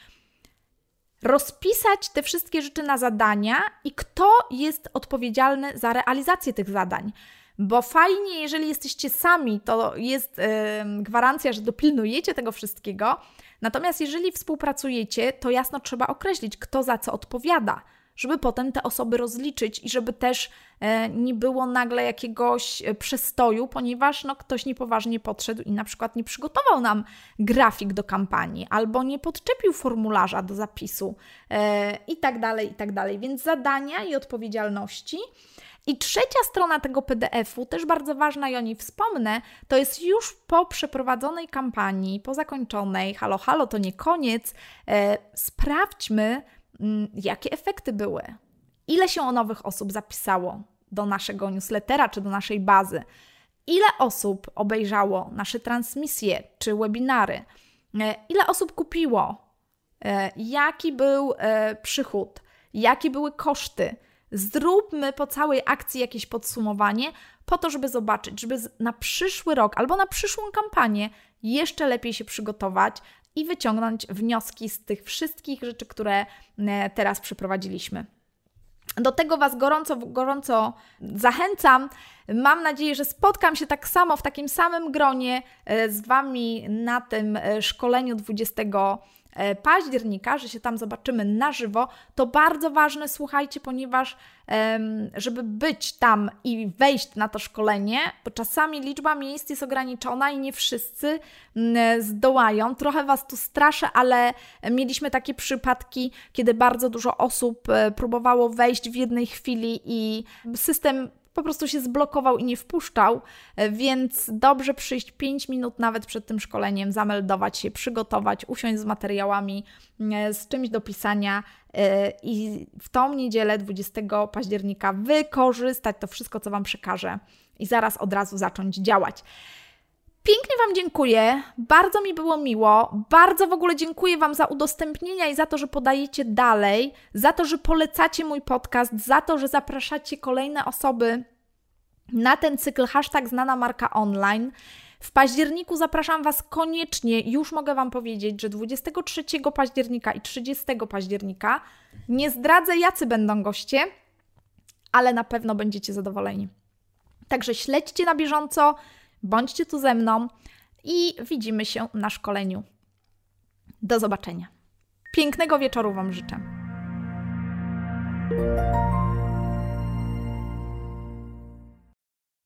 rozpisać 1.23 2.09
te 2.09 2.23
wszystkie 2.23 2.63
rzeczy 2.63 2.83
na 2.83 2.99
zadania 2.99 3.57
i 3.85 3.93
kto 3.93 4.31
jest 4.51 4.89
odpowiedzialny 4.95 5.79
za 5.79 5.93
realizację 5.93 6.53
tych 6.53 6.71
zadań. 6.71 7.13
Bo 7.59 7.83
fajnie, 7.83 8.41
jeżeli 8.41 8.69
jesteście 8.69 9.11
sami, 9.11 9.61
to 9.61 9.97
jest 9.97 10.39
yy, 10.39 11.03
gwarancja, 11.03 11.53
że 11.53 11.61
dopilnujecie 11.61 12.35
tego 12.35 12.53
wszystkiego. 12.53 13.17
Natomiast 13.61 14.01
jeżeli 14.01 14.33
współpracujecie, 14.33 15.33
to 15.33 15.51
jasno 15.51 15.81
trzeba 15.81 16.07
określić, 16.07 16.57
kto 16.57 16.83
za 16.83 16.99
co 16.99 17.13
odpowiada 17.13 17.83
żeby 18.17 18.39
potem 18.39 18.73
te 18.73 18.83
osoby 18.83 19.17
rozliczyć 19.17 19.85
i 19.85 19.89
żeby 19.89 20.13
też 20.13 20.51
e, 20.81 21.09
nie 21.09 21.35
było 21.35 21.67
nagle 21.67 22.05
jakiegoś 22.05 22.83
e, 22.83 22.95
przestoju, 22.95 23.69
ponieważ 23.69 24.25
no, 24.25 24.37
ktoś 24.37 24.67
niepoważnie 24.67 25.21
podszedł 25.21 25.63
i 25.63 25.73
na 25.73 25.85
przykład 25.85 26.17
nie 26.17 26.25
przygotował 26.25 26.81
nam 26.81 27.05
grafik 27.39 27.93
do 27.93 28.05
kampanii 28.05 28.67
albo 28.71 29.03
nie 29.03 29.19
podczepił 29.19 29.73
formularza 29.73 30.43
do 30.43 30.55
zapisu 30.55 31.15
e, 31.51 31.99
i 32.07 32.17
tak 32.17 32.41
dalej, 32.41 32.71
i 32.73 32.75
tak 32.75 32.93
dalej. 32.93 33.19
Więc 33.19 33.43
zadania 33.43 34.05
i 34.05 34.15
odpowiedzialności. 34.15 35.19
I 35.87 35.99
trzecia 35.99 36.39
strona 36.45 36.81
tego 36.81 37.03
PDF-u, 37.03 37.67
też 37.67 37.87
bardzo 37.87 38.15
ważna 38.15 38.49
i 38.49 38.57
o 38.57 38.61
niej 38.61 38.77
wspomnę, 38.77 39.41
to 39.69 39.77
jest 39.77 40.03
już 40.03 40.33
po 40.47 40.67
przeprowadzonej 40.67 41.49
kampanii, 41.49 42.21
po 42.21 42.35
zakończonej, 42.35 43.15
halo, 43.15 43.39
halo, 43.39 43.67
to 43.67 43.79
nie 43.79 43.93
koniec, 43.93 44.55
sprawdźmy, 45.35 46.43
jakie 47.15 47.53
efekty 47.53 47.93
były, 47.93 48.23
ile 48.87 49.09
się 49.09 49.33
nowych 49.33 49.67
osób 49.67 49.93
zapisało 49.93 50.63
do 50.93 51.07
naszego 51.07 51.51
newslettera 51.51 52.09
czy 52.09 52.21
do 52.21 52.31
naszej 52.31 52.61
bazy, 52.61 53.03
ile 53.67 53.87
osób 53.99 54.51
obejrzało 54.55 55.31
nasze 55.33 55.61
transmisje 55.61 56.43
czy 56.59 56.75
webinary, 56.75 57.45
e, 58.01 58.15
ile 58.29 58.47
osób 58.47 58.73
kupiło, 58.73 59.47
e, 60.05 60.31
jaki 60.37 60.93
był 60.93 61.35
e, 61.39 61.77
przychód, 61.83 62.41
jakie 62.75 63.11
były 63.11 63.33
koszty. 63.33 63.97
Zróbmy 64.33 65.13
po 65.13 65.27
całej 65.27 65.63
akcji 65.67 66.01
jakieś 66.01 66.27
podsumowanie, 66.27 67.13
po 67.45 67.59
to, 67.59 67.71
żeby 67.71 67.89
zobaczyć, 67.89 68.41
żeby 68.41 68.59
na 68.81 68.93
przyszły 68.93 69.55
rok 69.55 69.73
albo 69.77 69.97
na 69.97 70.07
przyszłą 70.07 70.45
kampanię 70.53 71.11
jeszcze 71.43 71.87
lepiej 71.87 72.13
się 72.13 72.25
przygotować, 72.25 72.97
i 73.37 73.45
wyciągnąć 73.45 74.07
wnioski 74.07 74.69
z 74.69 74.85
tych 74.85 75.03
wszystkich 75.03 75.61
rzeczy, 75.61 75.87
które 75.87 76.27
e, 76.59 76.91
teraz 76.91 77.21
przeprowadziliśmy. 77.21 78.07
Do 78.97 79.13
tego 79.13 79.37
Was 79.37 79.57
gorąco, 79.57 79.97
gorąco 79.97 80.73
zachęcam. 81.01 81.89
Mam 82.35 82.63
nadzieję, 82.63 82.95
że 82.95 83.05
spotkam 83.05 83.57
się 83.57 83.67
tak 83.67 83.89
samo 83.89 84.17
w 84.17 84.23
takim 84.23 84.49
samym 84.49 84.93
gronie 84.93 85.43
e, 85.65 85.91
z 85.91 86.07
Wami 86.07 86.67
na 86.69 87.01
tym 87.01 87.37
e, 87.37 87.63
szkoleniu 87.63 88.17
20 88.17 88.63
E, 88.63 88.99
października, 89.63 90.39
że 90.39 90.49
się 90.49 90.61
tam 90.61 90.79
zobaczymy 90.79 91.25
na 91.25 91.53
żywo, 91.53 91.89
to 92.15 92.27
bardzo 92.27 92.71
ważne, 92.71 93.09
słuchajcie, 93.09 93.61
ponieważ 93.61 94.17
żeby 95.17 95.43
być 95.43 95.93
tam 95.93 96.31
i 96.45 96.67
wejść 96.79 97.15
na 97.15 97.29
to 97.29 97.39
szkolenie, 97.39 97.99
bo 98.25 98.31
czasami 98.31 98.81
liczba 98.81 99.15
miejsc 99.15 99.51
jest 99.51 99.63
ograniczona 99.63 100.31
i 100.31 100.39
nie 100.39 100.53
wszyscy 100.53 101.19
zdołają. 101.99 102.75
Trochę 102.75 103.05
Was 103.05 103.27
tu 103.27 103.37
straszę, 103.37 103.89
ale 103.95 104.35
mieliśmy 104.71 105.11
takie 105.11 105.35
przypadki, 105.35 106.13
kiedy 106.33 106.55
bardzo 106.55 106.91
dużo 106.91 107.17
osób 107.17 107.69
e, 107.69 107.91
próbowało 107.91 108.49
wejść 108.49 108.91
w 108.91 108.95
jednej 108.95 109.27
chwili 109.27 109.81
i 109.85 110.25
system 110.57 111.11
po 111.35 111.43
prostu 111.43 111.69
się 111.69 111.81
zblokował 111.81 112.39
i 112.39 112.45
nie 112.45 112.57
wpuszczał, 112.57 113.21
e, 113.57 113.71
więc 113.71 114.31
dobrze 114.33 114.75
przyjść 114.75 115.11
5 115.11 115.49
minut 115.49 115.79
nawet 115.79 116.07
przed 116.07 116.27
tym 116.27 116.41
szkoleniem, 116.41 116.93
zameldować 116.93 117.59
się, 117.59 117.71
przygotować, 117.71 118.45
usiąść 118.49 118.81
z 118.81 118.85
materiałami, 118.85 119.65
e, 120.13 120.35
z 120.35 120.49
czymś 120.49 120.69
do 120.69 120.81
pisania 120.81 121.43
e, 121.75 122.13
i 122.23 122.67
w 122.81 122.89
tą 122.89 123.15
niedzielę 123.15 123.59
20 123.59 124.27
października 124.27 124.93
wykorzystać 124.93 125.97
to 126.01 126.07
wszystko, 126.07 126.41
co 126.41 126.51
Wam 126.51 126.63
przekażę 126.63 127.19
i 127.59 127.67
zaraz 127.67 127.97
od 127.97 128.13
razu 128.13 128.39
zacząć 128.39 128.77
działać. 128.77 129.25
Pięknie 130.23 130.57
Wam 130.67 130.75
dziękuję, 130.75 131.43
bardzo 131.59 132.03
mi 132.03 132.15
było 132.15 132.37
miło, 132.37 133.05
bardzo 133.11 133.47
w 133.47 133.53
ogóle 133.53 133.77
dziękuję 133.77 134.19
Wam 134.19 134.35
za 134.35 134.47
udostępnienia 134.47 135.27
i 135.27 135.35
za 135.35 135.47
to, 135.47 135.59
że 135.59 135.67
podajecie 135.67 136.25
dalej, 136.25 136.93
za 137.15 137.33
to, 137.33 137.45
że 137.45 137.59
polecacie 137.59 138.25
mój 138.25 138.41
podcast, 138.41 138.93
za 138.93 139.21
to, 139.21 139.39
że 139.39 139.49
zapraszacie 139.49 140.19
kolejne 140.19 140.65
osoby 140.65 141.25
na 142.13 142.37
ten 142.37 142.59
cykl 142.59 142.87
hashtag 142.87 143.29
znana 143.29 143.57
marka 143.57 143.91
online. 143.91 144.53
W 145.01 145.13
październiku 145.13 145.77
zapraszam 145.77 146.23
Was 146.23 146.43
koniecznie, 146.43 147.21
już 147.21 147.53
mogę 147.53 147.75
Wam 147.75 147.91
powiedzieć, 147.91 148.41
że 148.41 148.49
23 148.49 149.25
października 149.55 150.13
i 150.13 150.21
30 150.21 150.65
października 150.89 151.61
nie 152.09 152.31
zdradzę, 152.31 152.77
jacy 152.77 153.07
będą 153.07 153.43
goście, 153.43 153.85
ale 154.93 155.13
na 155.13 155.25
pewno 155.25 155.55
będziecie 155.55 155.93
zadowoleni. 155.93 156.49
Także 157.29 157.55
śledźcie 157.55 158.05
na 158.05 158.15
bieżąco 158.15 158.75
Bądźcie 159.23 159.67
tu 159.67 159.79
ze 159.79 159.95
mną 159.95 160.29
i 160.85 161.15
widzimy 161.31 161.65
się 161.65 161.89
na 161.95 162.11
szkoleniu. 162.11 162.63
Do 163.83 164.01
zobaczenia. 164.01 164.47
Pięknego 165.13 165.59
wieczoru 165.59 165.93
Wam 165.95 166.13
życzę. 166.13 166.41